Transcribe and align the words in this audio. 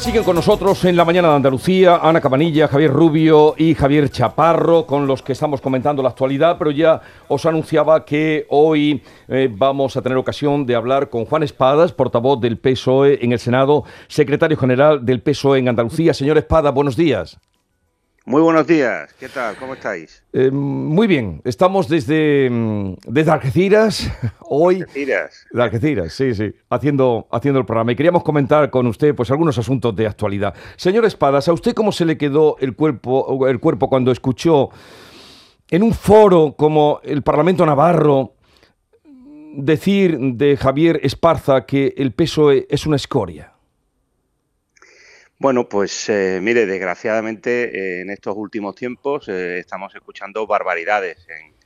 Siguen 0.00 0.22
con 0.22 0.36
nosotros 0.36 0.84
en 0.84 0.96
la 0.96 1.04
mañana 1.04 1.28
de 1.28 1.34
Andalucía 1.34 1.96
Ana 1.96 2.20
Cabanilla, 2.20 2.68
Javier 2.68 2.90
Rubio 2.90 3.54
y 3.58 3.74
Javier 3.74 4.08
Chaparro, 4.08 4.86
con 4.86 5.06
los 5.06 5.22
que 5.22 5.32
estamos 5.32 5.60
comentando 5.60 6.02
la 6.02 6.10
actualidad, 6.10 6.56
pero 6.56 6.70
ya 6.70 7.02
os 7.26 7.44
anunciaba 7.44 8.04
que 8.04 8.46
hoy 8.48 9.02
eh, 9.26 9.50
vamos 9.50 9.96
a 9.96 10.02
tener 10.02 10.16
ocasión 10.16 10.64
de 10.64 10.76
hablar 10.76 11.10
con 11.10 11.24
Juan 11.24 11.42
Espadas, 11.42 11.92
portavoz 11.92 12.40
del 12.40 12.58
PSOE 12.58 13.18
en 13.22 13.32
el 13.32 13.38
Senado, 13.38 13.84
secretario 14.06 14.56
general 14.56 15.04
del 15.04 15.20
PSOE 15.20 15.58
en 15.58 15.68
Andalucía. 15.68 16.14
Señor 16.14 16.38
Espada, 16.38 16.70
buenos 16.70 16.96
días. 16.96 17.38
Muy 18.28 18.42
buenos 18.42 18.66
días, 18.66 19.14
¿qué 19.18 19.30
tal? 19.30 19.56
¿Cómo 19.56 19.72
estáis? 19.72 20.22
Eh, 20.34 20.50
muy 20.50 21.06
bien, 21.06 21.40
estamos 21.46 21.88
desde, 21.88 22.50
mm, 22.50 22.96
desde 23.06 23.30
Algeciras, 23.30 24.06
hoy... 24.40 24.82
Algeciras. 24.82 25.46
De 25.50 25.62
Algeciras, 25.62 26.12
sí, 26.12 26.34
sí, 26.34 26.52
haciendo, 26.68 27.26
haciendo 27.30 27.58
el 27.58 27.64
programa. 27.64 27.92
Y 27.92 27.96
queríamos 27.96 28.22
comentar 28.22 28.68
con 28.68 28.86
usted 28.86 29.14
pues 29.14 29.30
algunos 29.30 29.56
asuntos 29.56 29.96
de 29.96 30.06
actualidad. 30.06 30.52
Señor 30.76 31.06
Espadas, 31.06 31.48
¿a 31.48 31.54
usted 31.54 31.72
cómo 31.72 31.90
se 31.90 32.04
le 32.04 32.18
quedó 32.18 32.58
el 32.60 32.76
cuerpo, 32.76 33.48
el 33.48 33.60
cuerpo 33.60 33.88
cuando 33.88 34.12
escuchó 34.12 34.68
en 35.70 35.82
un 35.82 35.94
foro 35.94 36.54
como 36.54 37.00
el 37.04 37.22
Parlamento 37.22 37.64
Navarro 37.64 38.34
decir 39.54 40.18
de 40.18 40.58
Javier 40.58 41.00
Esparza 41.02 41.64
que 41.64 41.94
el 41.96 42.12
PSOE 42.12 42.66
es 42.68 42.84
una 42.84 42.96
escoria? 42.96 43.54
Bueno, 45.40 45.68
pues 45.68 46.08
eh, 46.08 46.40
mire, 46.42 46.66
desgraciadamente 46.66 47.98
eh, 47.98 48.00
en 48.02 48.10
estos 48.10 48.34
últimos 48.36 48.74
tiempos 48.74 49.28
eh, 49.28 49.60
estamos 49.60 49.94
escuchando 49.94 50.48
barbaridades 50.48 51.18
en, 51.28 51.56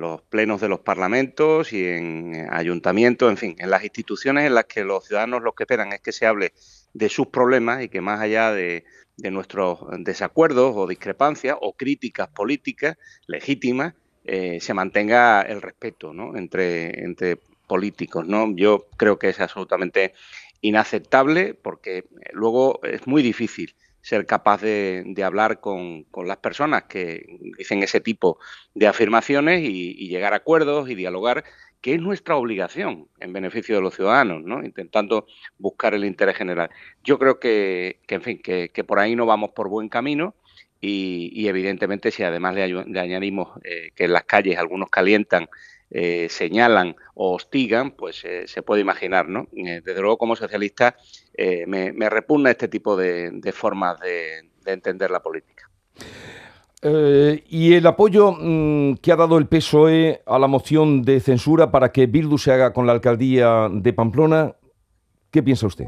los 0.00 0.22
plenos 0.22 0.60
de 0.60 0.68
los 0.68 0.78
parlamentos 0.78 1.72
y 1.72 1.84
en 1.84 2.46
ayuntamientos, 2.52 3.28
en 3.28 3.36
fin, 3.36 3.56
en 3.58 3.70
las 3.70 3.82
instituciones 3.82 4.46
en 4.46 4.54
las 4.54 4.66
que 4.66 4.84
los 4.84 5.04
ciudadanos 5.04 5.42
lo 5.42 5.52
que 5.54 5.64
esperan 5.64 5.92
es 5.92 6.00
que 6.00 6.12
se 6.12 6.26
hable 6.26 6.52
de 6.94 7.08
sus 7.08 7.26
problemas 7.26 7.82
y 7.82 7.88
que 7.88 8.00
más 8.00 8.20
allá 8.20 8.52
de, 8.52 8.84
nuestros 9.16 9.80
desacuerdos 9.98 10.74
o 10.76 10.86
discrepancias 10.86 11.56
o 11.60 11.72
críticas 11.72 12.28
políticas 12.28 12.96
legítimas, 13.26 13.94
se 14.24 14.72
mantenga 14.72 15.42
el 15.42 15.60
respeto 15.60 16.14
¿no? 16.14 16.36
entre, 16.36 17.04
entre 17.04 17.38
políticos. 17.66 18.26
¿no? 18.26 18.54
Yo 18.54 18.86
creo 18.96 19.18
que 19.18 19.28
es 19.30 19.40
absolutamente 19.40 20.14
inaceptable 20.60 21.54
porque 21.54 21.98
eh, 21.98 22.04
luego 22.32 22.80
es 22.82 23.06
muy 23.06 23.22
difícil 23.22 23.74
ser 24.02 24.26
capaz 24.26 24.62
de, 24.62 25.14
hablar 25.24 25.60
con, 25.60 26.06
las 26.24 26.38
personas 26.38 26.84
que 26.84 27.26
dicen 27.58 27.82
ese 27.82 28.00
tipo 28.00 28.38
de 28.74 28.86
afirmaciones 28.86 29.62
y, 29.62 30.08
llegar 30.08 30.32
a 30.32 30.36
acuerdos 30.36 30.88
y 30.88 30.94
dialogar, 30.94 31.44
que 31.80 31.94
es 31.94 32.00
nuestra 32.00 32.36
obligación 32.36 33.08
en 33.20 33.32
beneficio 33.32 33.74
de 33.76 33.82
los 33.82 33.94
ciudadanos, 33.94 34.42
¿no? 34.42 34.64
intentando 34.64 35.26
buscar 35.58 35.94
el 35.94 36.04
interés 36.04 36.36
general. 36.36 36.70
Yo 37.04 37.18
creo 37.18 37.38
que, 37.38 38.00
en 38.08 38.22
fin, 38.22 38.40
que, 38.42 38.84
por 38.84 38.98
ahí 38.98 39.16
no 39.16 39.26
vamos 39.26 39.50
por 39.50 39.68
buen 39.68 39.88
camino 39.88 40.34
y, 40.80 41.46
evidentemente 41.46 42.10
si 42.10 42.22
además 42.22 42.54
le, 42.54 42.62
añadimos 42.98 43.50
eh, 43.64 43.90
que 43.94 44.04
en 44.04 44.14
las 44.14 44.24
calles 44.24 44.58
algunos 44.58 44.88
calientan 44.88 45.48
eh, 45.90 46.28
señalan 46.30 46.94
o 47.14 47.34
hostigan, 47.34 47.90
pues 47.90 48.24
eh, 48.24 48.46
se 48.46 48.62
puede 48.62 48.80
imaginar, 48.80 49.28
¿no? 49.28 49.48
Eh, 49.56 49.80
desde 49.84 50.00
luego, 50.00 50.18
como 50.18 50.36
socialista, 50.36 50.96
me, 51.66 52.08
repugna 52.08 52.50
este 52.50 52.68
tipo 52.68 52.96
de, 52.96 53.52
formas 53.52 53.98
de, 54.00 54.48
entender 54.66 55.10
la 55.10 55.20
política. 55.20 55.68
¿Y 56.82 57.74
el 57.74 57.86
apoyo 57.86 58.32
mm, 58.32 58.96
que 58.96 59.12
ha 59.12 59.16
dado 59.16 59.36
el 59.36 59.46
PSOE 59.46 60.22
a 60.26 60.38
la 60.38 60.46
moción 60.46 61.02
de 61.02 61.20
censura 61.20 61.70
para 61.70 61.90
que 61.90 62.06
Bildu 62.06 62.38
se 62.38 62.52
haga 62.52 62.72
con 62.72 62.86
la 62.86 62.92
alcaldía 62.92 63.68
de 63.70 63.92
Pamplona? 63.92 64.54
¿Qué 65.30 65.42
piensa 65.42 65.66
usted? 65.66 65.86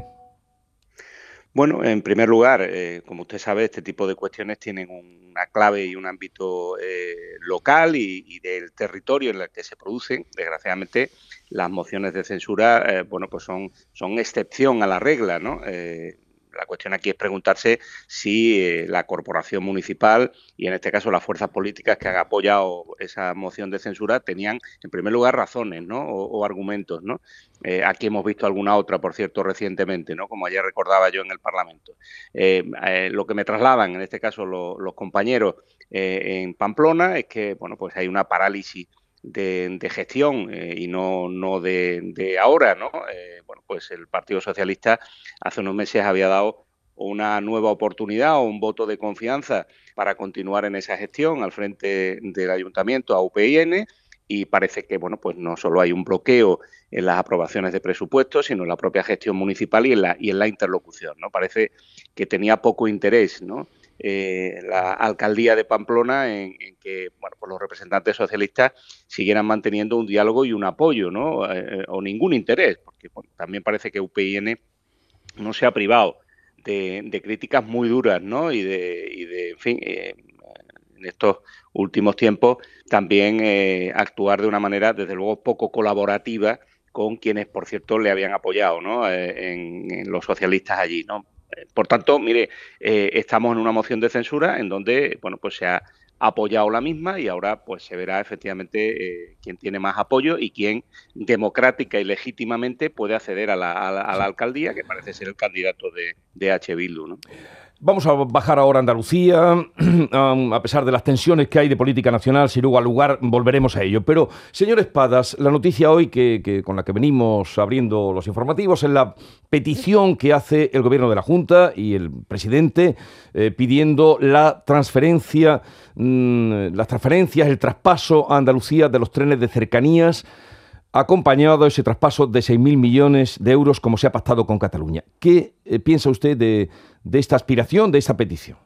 Bueno, 1.53 1.83
en 1.83 2.01
primer 2.01 2.29
lugar, 2.29 2.61
eh, 2.63 3.03
como 3.05 3.21
usted 3.21 3.37
sabe, 3.37 3.65
este 3.65 3.83
tipo 3.83 4.07
de 4.07 4.15
cuestiones 4.15 4.57
tienen 4.57 4.89
una 4.89 5.45
clave 5.47 5.85
y 5.85 5.95
un 5.95 6.07
ámbito 6.07 6.79
eh, 6.79 7.15
local 7.41 7.95
y, 7.95 8.39
del 8.39 8.71
territorio 8.73 9.29
en 9.29 9.39
el 9.39 9.51
que 9.51 9.63
se 9.63 9.75
producen. 9.75 10.25
Desgraciadamente, 10.35 11.11
las 11.49 11.69
mociones 11.69 12.13
de 12.13 12.23
censura, 12.23 12.83
eh, 12.87 13.01
bueno, 13.03 13.27
pues 13.29 13.43
son, 13.43 13.71
son 13.91 14.17
excepción 14.17 14.81
a 14.81 14.87
la 14.87 14.97
regla, 14.97 15.37
¿no? 15.37 15.61
La 16.57 16.65
cuestión 16.65 16.93
aquí 16.93 17.09
es 17.09 17.15
preguntarse 17.15 17.79
si 18.07 18.61
eh, 18.61 18.85
la 18.87 19.05
corporación 19.05 19.63
municipal 19.63 20.31
y 20.57 20.67
en 20.67 20.73
este 20.73 20.91
caso 20.91 21.11
las 21.11 21.23
fuerzas 21.23 21.49
políticas 21.49 21.97
que 21.97 22.07
han 22.07 22.17
apoyado 22.17 22.85
esa 22.99 23.33
moción 23.33 23.69
de 23.69 23.79
censura 23.79 24.19
tenían 24.19 24.59
en 24.83 24.89
primer 24.89 25.13
lugar 25.13 25.35
razones 25.35 25.83
¿no? 25.83 26.01
o, 26.01 26.45
argumentos. 26.45 27.01
¿no? 27.03 27.21
Eh, 27.63 27.83
aquí 27.83 28.07
hemos 28.07 28.23
visto 28.23 28.45
alguna 28.45 28.75
otra, 28.75 28.99
por 28.99 29.13
cierto, 29.13 29.43
recientemente, 29.43 30.15
¿no? 30.15 30.27
como 30.27 30.45
ayer 30.45 30.63
recordaba 30.63 31.09
yo 31.09 31.21
en 31.21 31.31
el 31.31 31.39
Parlamento. 31.39 31.95
Eh, 32.33 32.63
lo 33.11 33.25
que 33.25 33.33
me 33.33 33.45
trasladan 33.45 33.95
en 33.95 34.01
este 34.01 34.19
caso 34.19 34.45
los 34.45 34.93
compañeros 34.93 35.55
en 35.89 36.55
Pamplona 36.55 37.17
es 37.19 37.25
que 37.25 37.53
bueno, 37.53 37.77
pues 37.77 37.95
hay 37.95 38.07
una 38.07 38.23
parálisis 38.23 38.87
de, 39.23 39.89
gestión 39.89 40.53
eh, 40.53 40.75
y 40.77 40.87
no, 40.87 41.29
no 41.29 41.61
de, 41.61 42.37
ahora, 42.39 42.75
¿no? 42.75 42.91
Eh, 43.11 43.41
bueno, 43.47 43.63
pues 43.65 43.89
el 43.91 44.07
Partido 44.07 44.41
Socialista 44.41 44.99
hace 45.39 45.61
unos 45.61 45.75
meses 45.75 46.03
había 46.03 46.27
dado 46.27 46.65
una 46.95 47.41
nueva 47.41 47.71
oportunidad 47.71 48.35
o 48.37 48.41
un 48.43 48.59
voto 48.59 48.85
de 48.85 48.97
confianza 48.97 49.65
para 49.95 50.15
continuar 50.15 50.65
en 50.65 50.75
esa 50.75 50.97
gestión 50.97 51.43
al 51.43 51.51
frente 51.51 52.19
del 52.21 52.51
ayuntamiento 52.51 53.15
a 53.15 53.21
UPN 53.21 53.87
y 54.27 54.45
parece 54.45 54.85
que 54.85 54.97
bueno 54.97 55.17
pues 55.19 55.35
no 55.35 55.57
solo 55.57 55.81
hay 55.81 55.91
un 55.91 56.03
bloqueo 56.03 56.59
en 56.91 57.05
las 57.05 57.17
aprobaciones 57.17 57.73
de 57.73 57.81
presupuestos 57.81 58.45
sino 58.45 58.63
en 58.63 58.69
la 58.69 58.77
propia 58.77 59.03
gestión 59.03 59.35
municipal 59.35 59.85
y 59.85 59.93
en 59.93 60.01
la 60.01 60.15
y 60.19 60.29
en 60.29 60.39
la 60.39 60.47
interlocución 60.47 61.15
no 61.19 61.29
parece 61.29 61.71
que 62.13 62.25
tenía 62.25 62.61
poco 62.61 62.87
interés 62.87 63.41
no 63.41 63.67
eh, 63.99 64.59
la 64.67 64.93
alcaldía 64.93 65.55
de 65.55 65.65
Pamplona 65.65 66.33
en, 66.33 66.55
que 66.79 67.09
bueno, 67.19 67.35
pues 67.39 67.49
los 67.49 67.59
representantes 67.59 68.15
socialistas 68.15 68.73
siguieran 69.07 69.45
manteniendo 69.45 69.97
un 69.97 70.07
diálogo 70.07 70.45
y 70.45 70.53
un 70.53 70.63
apoyo, 70.63 71.11
¿no? 71.11 71.51
Eh, 71.51 71.85
o 71.87 72.01
ningún 72.01 72.33
interés, 72.33 72.79
porque 72.83 73.09
también 73.37 73.63
parece 73.63 73.91
que 73.91 74.01
UPN 74.01 74.59
no 75.37 75.53
se 75.53 75.65
ha 75.65 75.71
privado 75.71 76.17
de, 76.65 77.21
críticas 77.23 77.63
muy 77.63 77.87
duras, 77.87 78.21
¿no? 78.21 78.51
Y 78.51 78.63
de, 78.63 79.51
en 79.51 79.59
fin, 79.59 79.79
eh, 79.81 80.15
en 80.97 81.05
estos 81.05 81.37
últimos 81.73 82.15
tiempos 82.15 82.57
también 82.89 83.41
actuar 83.95 84.41
de 84.41 84.47
una 84.47 84.59
manera, 84.59 84.93
desde 84.93 85.15
luego, 85.15 85.43
poco 85.43 85.71
colaborativa 85.71 86.59
con 86.91 87.17
quienes, 87.17 87.47
por 87.47 87.65
cierto, 87.65 87.97
le 87.99 88.11
habían 88.11 88.33
apoyado, 88.33 88.79
¿no? 88.79 89.09
en, 89.09 89.91
en 89.91 90.11
los 90.11 90.25
socialistas 90.25 90.77
allí, 90.79 91.03
¿no? 91.03 91.25
Por 91.73 91.87
tanto, 91.87 92.19
mire, 92.19 92.49
eh, 92.79 93.11
estamos 93.13 93.53
en 93.53 93.59
una 93.59 93.71
moción 93.71 93.99
de 93.99 94.09
censura 94.09 94.59
en 94.59 94.69
donde, 94.69 95.17
bueno, 95.21 95.37
pues 95.37 95.55
se 95.55 95.65
ha 95.65 95.83
apoyado 96.19 96.69
la 96.69 96.79
misma 96.79 97.19
y 97.19 97.27
ahora 97.27 97.65
pues 97.65 97.83
se 97.83 97.97
verá 97.97 98.21
efectivamente 98.21 99.31
eh, 99.31 99.37
quién 99.41 99.57
tiene 99.57 99.79
más 99.79 99.97
apoyo 99.97 100.37
y 100.39 100.51
quién 100.51 100.85
democrática 101.13 101.99
y 101.99 102.05
legítimamente 102.05 102.89
puede 102.89 103.15
acceder 103.15 103.49
a 103.49 103.57
la, 103.57 103.99
alcaldía, 103.99 104.73
que 104.73 104.85
parece 104.85 105.13
ser 105.13 105.27
el 105.27 105.35
candidato 105.35 105.91
de, 105.91 106.15
de 106.33 106.51
H. 106.51 106.75
Bildu, 106.75 107.07
¿no? 107.07 107.19
Vamos 107.85 108.05
a 108.05 108.13
bajar 108.13 108.59
ahora 108.59 108.79
a 108.79 108.79
Andalucía, 108.79 109.55
a 110.13 110.61
pesar 110.61 110.85
de 110.85 110.91
las 110.93 111.03
tensiones 111.03 111.49
que 111.49 111.59
hay 111.59 111.67
de 111.67 111.75
política 111.75 112.11
nacional, 112.11 112.47
si 112.47 112.61
luego 112.61 112.77
al 112.77 112.85
lugar 112.85 113.19
volveremos 113.19 113.75
a 113.75 113.83
ello. 113.83 114.03
Pero, 114.03 114.29
señor 114.53 114.79
Espadas, 114.79 115.35
la 115.37 115.51
noticia 115.51 115.91
hoy 115.91 116.07
que, 116.07 116.61
con 116.63 116.77
la 116.77 116.83
que 116.83 116.93
venimos 116.93 117.57
abriendo 117.57 118.13
los 118.13 118.25
informativos 118.27 118.83
es 118.83 118.89
la 118.89 119.15
petición 119.49 120.15
que 120.15 120.31
hace 120.31 120.71
el 120.73 120.81
gobierno 120.81 121.09
de 121.09 121.15
la 121.15 121.23
Junta 121.23 121.73
y 121.75 121.93
el 121.93 122.09
presidente 122.25 122.95
eh, 123.33 123.51
pidiendo 123.51 124.17
la 124.21 124.63
transferencia, 124.65 125.61
mm, 125.95 126.67
las 126.73 126.87
transferencias, 126.87 127.49
el 127.49 127.59
traspaso 127.59 128.31
a 128.31 128.37
Andalucía 128.37 128.87
de 128.87 128.99
los 128.99 129.11
trenes 129.11 129.41
de 129.41 129.49
cercanías 129.49 130.25
acompañado 130.93 131.65
ese 131.65 131.83
traspaso 131.83 132.27
de 132.27 132.39
6.000 132.39 132.77
millones 132.77 133.37
de 133.39 133.51
euros 133.51 133.79
como 133.79 133.97
se 133.97 134.07
ha 134.07 134.11
pactado 134.11 134.45
con 134.45 134.59
Cataluña. 134.59 135.03
¿Qué 135.19 135.55
eh, 135.65 135.79
piensa 135.79 136.09
usted 136.09 136.37
de, 136.37 136.69
esta 137.11 137.35
aspiración, 137.35 137.91
de 137.91 137.97
esta 137.97 138.15
petición? 138.15 138.57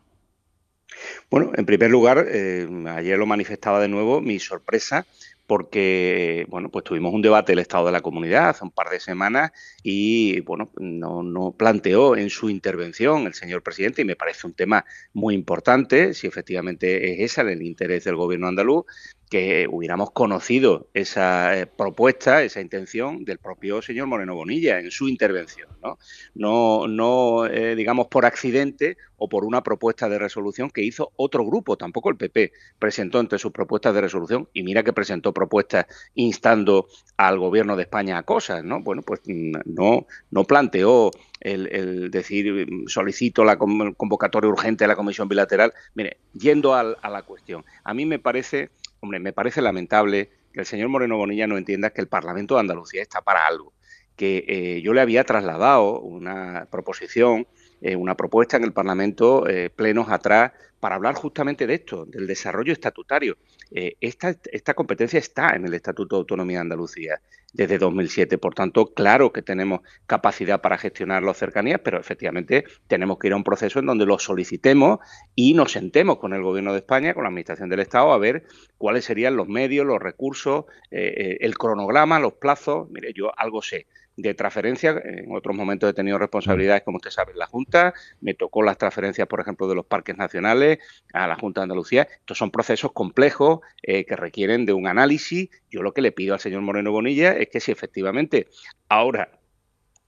Bueno, 1.32 1.52
en 1.56 1.66
primer 1.66 1.90
lugar, 1.90 2.26
eh, 2.30 2.68
ayer 2.90 3.18
lo 3.18 3.26
manifestaba 3.26 3.80
de 3.80 3.88
nuevo 3.88 4.20
mi 4.20 4.40
sorpresa 4.40 5.06
porque 5.48 6.46
bueno, 6.50 6.70
pues 6.70 6.84
tuvimos 6.84 7.14
un 7.14 7.22
debate 7.22 7.54
del 7.54 7.60
estado 7.60 7.86
de 7.86 7.94
la 7.94 8.02
comunidad 8.02 8.50
hace 8.50 8.66
un 8.66 8.72
par 8.72 8.90
de 8.90 9.00
semanas 9.00 9.52
y 9.82 10.42
bueno, 10.42 10.70
no, 10.78 11.24
no, 11.24 11.54
planteó 11.54 12.18
en 12.18 12.30
su 12.30 12.50
intervención 12.50 13.26
el 13.26 13.34
señor 13.34 13.64
presidente, 13.64 14.02
y 14.02 14.06
me 14.06 14.18
parece 14.18 14.46
un 14.46 14.54
tema 14.54 14.86
muy 15.14 15.34
importante, 15.34 16.14
si 16.14 16.28
efectivamente 16.28 17.24
es 17.24 17.32
ese 17.32 17.42
el 17.42 17.62
interés 17.62 18.04
del 18.04 18.18
gobierno 18.18 18.48
andaluz, 18.48 18.86
que 19.30 19.68
hubiéramos 19.70 20.12
conocido 20.12 20.88
esa 20.94 21.58
eh, 21.58 21.66
propuesta, 21.66 22.44
esa 22.44 22.62
intención 22.62 23.26
del 23.26 23.40
propio 23.40 23.82
señor 23.82 24.08
Moreno 24.08 24.36
Bonilla 24.36 24.80
en 24.80 24.92
su 24.92 25.10
intervención, 25.10 25.70
no, 25.82 25.98
no, 26.34 26.88
no 26.88 27.46
eh, 27.46 27.76
digamos 27.76 28.08
por 28.08 28.26
accidente 28.26 28.98
o 29.18 29.28
por 29.28 29.44
una 29.44 29.64
propuesta 29.64 30.08
de 30.08 30.20
resolución 30.20 30.70
que 30.70 30.84
hizo 30.84 31.12
otro 31.16 31.46
grupo, 31.46 31.78
tampoco 31.78 32.10
el 32.10 32.18
PP 32.18 32.54
presentó 32.80 33.20
entre 33.20 33.40
sus 33.40 33.52
propuestas 33.52 33.94
de 33.94 34.02
resolución 34.02 34.48
y 34.54 34.64
mira 34.64 34.84
que 34.84 34.94
presentó 34.94 35.34
propuestas 35.34 35.88
instando 36.16 36.88
al 37.18 37.40
gobierno 37.40 37.76
de 37.76 37.84
España 37.84 38.18
a 38.18 38.24
cosas, 38.24 38.64
¿no? 38.64 38.82
Bueno, 38.82 39.02
pues 39.02 39.22
no, 39.26 40.06
no 40.30 40.44
planteó 40.46 41.12
el, 41.40 42.12
decir 42.12 42.68
solicito 42.88 43.44
la 43.44 43.58
convocatoria 43.58 44.50
urgente 44.50 44.84
de 44.84 44.88
la 44.88 44.96
comisión 44.96 45.28
bilateral. 45.28 45.74
Mire, 45.96 46.18
yendo 46.34 46.76
a 46.76 46.84
la 46.84 47.22
cuestión, 47.24 47.66
a 47.84 47.94
mí 47.94 48.06
me 48.06 48.20
parece, 48.20 48.70
hombre, 49.00 49.20
me 49.20 49.34
parece 49.34 49.62
lamentable 49.62 50.30
que 50.54 50.62
el 50.62 50.66
señor 50.66 50.90
Moreno 50.90 51.18
Bonilla 51.18 51.48
no 51.48 51.58
entienda 51.58 51.92
que 51.92 52.02
el 52.02 52.08
Parlamento 52.08 52.56
de 52.56 52.62
Andalucía 52.62 53.02
está 53.02 53.22
para 53.22 53.46
algo 53.46 53.74
que 54.18 54.44
eh, 54.48 54.82
yo 54.82 54.94
le 54.94 55.02
había 55.02 55.24
trasladado 55.24 56.02
una 56.02 56.68
proposición 56.70 57.48
eh, 57.80 57.96
una 57.96 58.18
propuesta 58.18 58.58
en 58.58 58.64
el 58.64 58.74
Parlamento 58.74 59.48
eh, 59.48 59.70
plenos 59.70 60.10
atrás 60.10 60.52
para 60.80 60.96
hablar 60.96 61.14
justamente 61.14 61.68
de 61.68 61.76
esto, 61.76 62.06
del 62.06 62.26
desarrollo 62.28 62.74
estatutario. 62.74 63.38
Esta, 63.70 64.34
esta, 64.52 64.74
competencia 64.74 65.20
está 65.20 65.50
en 65.50 65.66
el 65.66 65.74
Estatuto 65.74 66.16
de 66.16 66.20
Autonomía 66.22 66.58
de 66.58 66.62
Andalucía 66.62 67.20
desde 67.54 67.78
2007. 67.78 68.38
Por 68.38 68.54
tanto, 68.54 68.94
claro 68.94 69.32
que 69.32 69.42
tenemos 69.42 69.82
capacidad 70.06 70.62
para 70.62 70.78
gestionar 70.78 71.24
las 71.24 71.38
cercanías, 71.38 71.82
pero 71.84 72.00
efectivamente 72.00 72.66
tenemos 72.88 73.18
que 73.18 73.28
ir 73.28 73.34
a 73.34 73.38
un 73.38 73.44
proceso 73.44 73.80
en 73.80 73.86
donde 73.86 74.06
lo 74.06 74.20
solicitemos 74.20 75.00
y 75.36 75.54
nos 75.54 75.72
sentemos 75.72 76.18
con 76.18 76.34
el 76.34 76.44
Gobierno 76.44 76.74
de 76.74 76.80
España, 76.80 77.14
con 77.14 77.24
la 77.24 77.30
Administración 77.30 77.70
del 77.70 77.80
Estado, 77.80 78.12
a 78.12 78.18
ver 78.18 78.44
cuáles 78.78 79.06
serían 79.06 79.36
los 79.36 79.48
medios, 79.48 79.86
los 79.86 80.00
recursos, 80.00 80.66
el 80.92 81.58
cronograma, 81.58 82.20
los 82.20 82.34
plazos. 82.34 82.90
Mire, 82.90 83.14
yo 83.14 83.32
algo 83.38 83.62
sé 83.62 83.88
de 84.18 84.34
transferencia. 84.34 85.02
En 85.04 85.34
otros 85.34 85.56
momentos 85.56 85.90
he 85.90 85.94
tenido 85.94 86.18
responsabilidades, 86.18 86.84
como 86.84 86.98
usted 86.98 87.12
sabe, 87.12 87.32
en 87.32 87.38
la 87.38 87.46
Junta. 87.46 87.94
Me 88.20 88.34
tocó 88.34 88.64
las 88.64 88.78
transferencias, 88.78 89.28
por 89.28 89.40
ejemplo, 89.40 89.68
de 89.68 89.76
los 89.76 89.86
parques 89.86 90.18
nacionales 90.18 90.80
a 91.14 91.28
la 91.28 91.36
Junta 91.36 91.62
de 91.62 91.64
Andalucía. 91.64 92.08
Estos 92.20 92.38
son 92.38 92.52
procesos 92.52 92.92
complejos 92.92 93.60
eh, 93.84 94.06
que 94.06 94.16
requieren 94.16 94.66
de 94.66 94.74
un 94.74 94.88
análisis. 94.88 95.50
Yo 95.70 95.84
lo 95.84 95.94
que 95.94 96.02
le 96.02 96.12
pido 96.12 96.34
al 96.34 96.40
señor 96.40 96.62
Moreno 96.62 96.92
Bonilla 96.92 97.37
es 97.38 97.50
que 97.50 97.60
si 97.60 97.72
efectivamente 97.72 98.48
ahora 98.90 99.30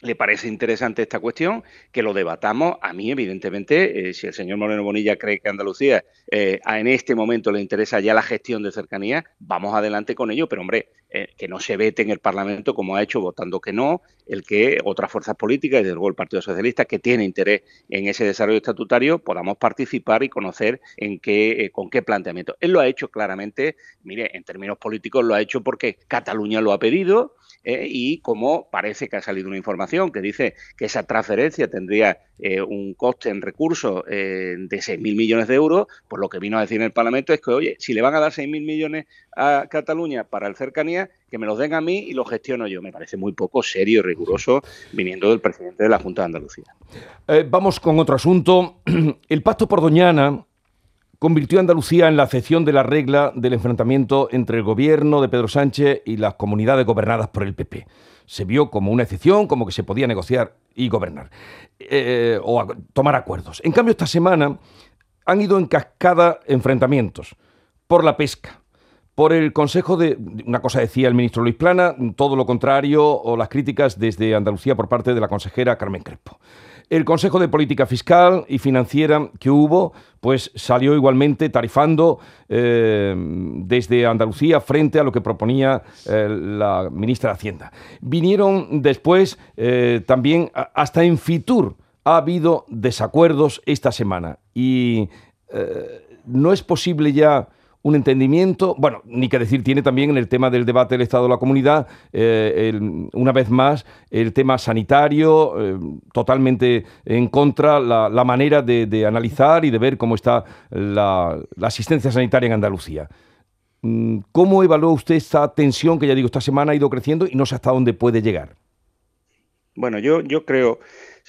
le 0.01 0.15
parece 0.15 0.47
interesante 0.47 1.01
esta 1.01 1.19
cuestión, 1.19 1.63
que 1.91 2.03
lo 2.03 2.13
debatamos. 2.13 2.77
A 2.81 2.93
mí, 2.93 3.11
evidentemente, 3.11 4.09
eh, 4.09 4.13
si 4.13 4.27
el 4.27 4.33
señor 4.33 4.57
Moreno 4.57 4.83
Bonilla 4.83 5.17
cree 5.17 5.39
que 5.39 5.49
Andalucía 5.49 6.05
eh, 6.31 6.59
en 6.65 6.87
este 6.87 7.15
momento 7.15 7.51
le 7.51 7.61
interesa 7.61 7.99
ya 7.99 8.13
la 8.13 8.21
gestión 8.21 8.63
de 8.63 8.71
cercanía, 8.71 9.25
vamos 9.39 9.75
adelante 9.75 10.15
con 10.15 10.31
ello, 10.31 10.47
pero 10.47 10.61
hombre, 10.61 10.89
eh, 11.09 11.33
que 11.37 11.47
no 11.47 11.59
se 11.59 11.77
vete 11.77 12.01
en 12.01 12.11
el 12.11 12.19
Parlamento 12.19 12.73
como 12.73 12.95
ha 12.95 13.01
hecho 13.01 13.21
votando 13.21 13.59
que 13.59 13.73
no, 13.73 14.01
el 14.27 14.43
que 14.43 14.79
otras 14.83 15.11
fuerzas 15.11 15.35
políticas, 15.35 15.81
desde 15.81 15.93
luego 15.93 16.09
el 16.09 16.15
Partido 16.15 16.41
Socialista, 16.41 16.85
que 16.85 16.99
tiene 16.99 17.23
interés 17.23 17.63
en 17.89 18.07
ese 18.07 18.25
desarrollo 18.25 18.57
estatutario, 18.57 19.19
podamos 19.19 19.57
participar 19.57 20.23
y 20.23 20.29
conocer 20.29 20.81
en 20.97 21.19
qué, 21.19 21.69
con 21.73 21.89
qué 21.89 22.01
planteamiento. 22.01 22.55
Él 22.59 22.71
lo 22.71 22.79
ha 22.79 22.87
hecho 22.87 23.09
claramente, 23.09 23.75
mire, 24.03 24.29
en 24.35 24.43
términos 24.43 24.77
políticos 24.77 25.25
lo 25.25 25.33
ha 25.33 25.41
hecho 25.41 25.61
porque 25.61 25.97
Cataluña 26.07 26.61
lo 26.61 26.73
ha 26.73 26.79
pedido, 26.79 27.35
eh, 27.63 27.87
y 27.89 28.19
como 28.21 28.69
parece 28.69 29.09
que 29.09 29.17
ha 29.17 29.21
salido 29.21 29.47
una 29.47 29.57
información 29.57 30.11
que 30.11 30.21
dice 30.21 30.55
que 30.77 30.85
esa 30.85 31.03
transferencia 31.03 31.69
tendría 31.69 32.19
eh, 32.39 32.61
un 32.61 32.93
coste 32.93 33.29
en 33.29 33.41
recursos 33.41 34.03
eh, 34.09 34.55
de 34.57 34.77
6.000 34.77 35.15
millones 35.15 35.47
de 35.47 35.55
euros, 35.55 35.87
pues 36.07 36.19
lo 36.19 36.29
que 36.29 36.39
vino 36.39 36.57
a 36.57 36.61
decir 36.61 36.77
en 36.77 36.83
el 36.83 36.93
Parlamento 36.93 37.33
es 37.33 37.41
que, 37.41 37.51
oye, 37.51 37.75
si 37.79 37.93
le 37.93 38.01
van 38.01 38.15
a 38.15 38.19
dar 38.19 38.31
6.000 38.31 38.65
millones 38.65 39.05
a 39.35 39.67
Cataluña 39.69 40.23
para 40.23 40.47
el 40.47 40.55
cercanía, 40.55 40.98
que 41.29 41.37
me 41.37 41.45
los 41.45 41.57
den 41.57 41.73
a 41.73 41.81
mí 41.81 41.99
y 41.99 42.13
los 42.13 42.29
gestiono 42.29 42.67
yo. 42.67 42.81
Me 42.81 42.91
parece 42.91 43.17
muy 43.17 43.33
poco 43.33 43.63
serio 43.63 43.99
y 43.99 44.01
riguroso 44.01 44.61
viniendo 44.91 45.29
del 45.29 45.39
presidente 45.39 45.83
de 45.83 45.89
la 45.89 45.99
Junta 45.99 46.23
de 46.23 46.25
Andalucía. 46.27 46.65
vamos 47.49 47.79
con 47.79 47.99
otro 47.99 48.15
asunto. 48.15 48.81
El 49.29 49.43
pacto 49.43 49.67
por 49.67 49.81
Doñana 49.81 50.45
convirtió 51.19 51.59
a 51.59 51.61
Andalucía 51.61 52.07
en 52.07 52.15
la 52.15 52.23
excepción 52.23 52.63
de 52.65 52.73
la 52.73 52.83
regla 52.83 53.31
del 53.35 53.53
enfrentamiento 53.53 54.29
entre 54.31 54.57
el 54.57 54.63
gobierno 54.63 55.21
de 55.21 55.27
Pedro 55.27 55.49
Sánchez 55.49 56.01
y 56.05 56.17
las 56.17 56.35
comunidades 56.35 56.85
gobernadas 56.85 57.27
por 57.27 57.43
el 57.43 57.53
PP. 57.53 57.85
Se 58.25 58.45
vio 58.45 58.71
como 58.71 58.91
una 58.91 59.03
excepción, 59.03 59.47
como 59.47 59.65
que 59.65 59.73
se 59.73 59.83
podía 59.83 60.07
negociar 60.07 60.55
y 60.75 60.87
gobernar 60.87 61.29
eh, 61.77 62.39
o 62.41 62.65
tomar 62.93 63.15
acuerdos. 63.15 63.61
En 63.65 63.73
cambio, 63.73 63.91
esta 63.91 64.07
semana 64.07 64.57
han 65.25 65.41
ido 65.41 65.57
en 65.57 65.65
cascada 65.65 66.39
enfrentamientos 66.47 67.35
por 67.85 68.03
la 68.03 68.15
pesca, 68.15 68.58
por 69.19 69.33
el 69.33 69.51
Consejo 69.51 69.97
de... 69.97 70.17
Una 70.45 70.61
cosa 70.61 70.79
decía 70.79 71.09
el 71.09 71.13
ministro 71.13 71.43
Luis 71.43 71.55
Plana, 71.55 71.93
todo 72.15 72.37
lo 72.37 72.45
contrario, 72.45 73.05
o 73.05 73.35
las 73.35 73.49
críticas 73.49 73.99
desde 73.99 74.33
Andalucía 74.33 74.75
por 74.75 74.87
parte 74.87 75.13
de 75.13 75.19
la 75.19 75.27
consejera 75.27 75.77
Carmen 75.77 76.03
Crespo. 76.03 76.39
El 76.89 77.03
Consejo 77.03 77.37
de 77.37 77.49
Política 77.49 77.85
Fiscal 77.85 78.45
y 78.47 78.59
Financiera 78.59 79.29
que 79.37 79.49
hubo, 79.49 79.91
pues 80.21 80.53
salió 80.55 80.95
igualmente 80.95 81.49
tarifando 81.49 82.19
eh, 82.47 83.13
desde 83.17 84.05
Andalucía 84.05 84.61
frente 84.61 85.01
a 85.01 85.03
lo 85.03 85.11
que 85.11 85.19
proponía 85.19 85.83
eh, 86.09 86.29
la 86.29 86.87
ministra 86.89 87.31
de 87.31 87.33
Hacienda. 87.33 87.73
Vinieron 87.99 88.81
después 88.81 89.37
eh, 89.57 90.01
también 90.07 90.49
hasta 90.53 91.03
en 91.03 91.17
Fitur 91.17 91.75
ha 92.05 92.15
habido 92.15 92.63
desacuerdos 92.69 93.61
esta 93.65 93.91
semana 93.91 94.39
y 94.53 95.09
no 96.25 96.53
es 96.53 96.63
posible 96.63 97.11
ya 97.11 97.49
un 97.81 97.95
entendimiento, 97.95 98.75
bueno, 98.77 99.01
ni 99.05 99.29
que 99.29 99.39
decir, 99.39 99.63
tiene 99.63 99.81
también 99.81 100.09
en 100.09 100.17
el 100.17 100.27
tema 100.27 100.49
del 100.49 100.65
debate 100.65 100.95
del 100.95 101.01
Estado 101.01 101.23
de 101.23 101.29
la 101.29 101.37
comunidad, 101.37 101.87
eh, 102.11 102.77
una 103.13 103.31
vez 103.31 103.49
más, 103.49 103.85
el 104.09 104.33
tema 104.33 104.57
sanitario, 104.57 105.53
eh, 105.57 105.79
totalmente 106.11 106.83
en 107.05 107.27
contra 107.27 107.79
la, 107.79 108.09
la 108.09 108.23
manera 108.25 108.61
de, 108.61 109.05
analizar 109.05 109.63
y 109.63 109.69
de 109.69 109.77
ver 109.77 109.97
cómo 109.97 110.15
está 110.15 110.43
la, 110.71 111.39
asistencia 111.61 112.11
sanitaria 112.11 112.47
en 112.47 112.53
Andalucía. 112.53 113.07
Mm, 113.81 114.19
¿Cómo 114.33 114.61
evalúa 114.61 114.91
usted 114.91 115.15
esta 115.15 115.53
tensión 115.53 115.99
que 115.99 116.07
ya 116.07 116.15
digo, 116.15 116.25
esta 116.25 116.41
semana 116.41 116.73
ha 116.73 116.75
ido 116.75 116.89
creciendo 116.89 117.27
y 117.27 117.35
no 117.35 117.45
sé 117.45 117.55
hasta 117.55 117.71
dónde 117.71 117.93
puede 117.93 118.21
llegar? 118.21 118.55
Bueno, 119.75 119.99
yo, 119.99 120.19
yo 120.19 120.43
creo 120.43 120.79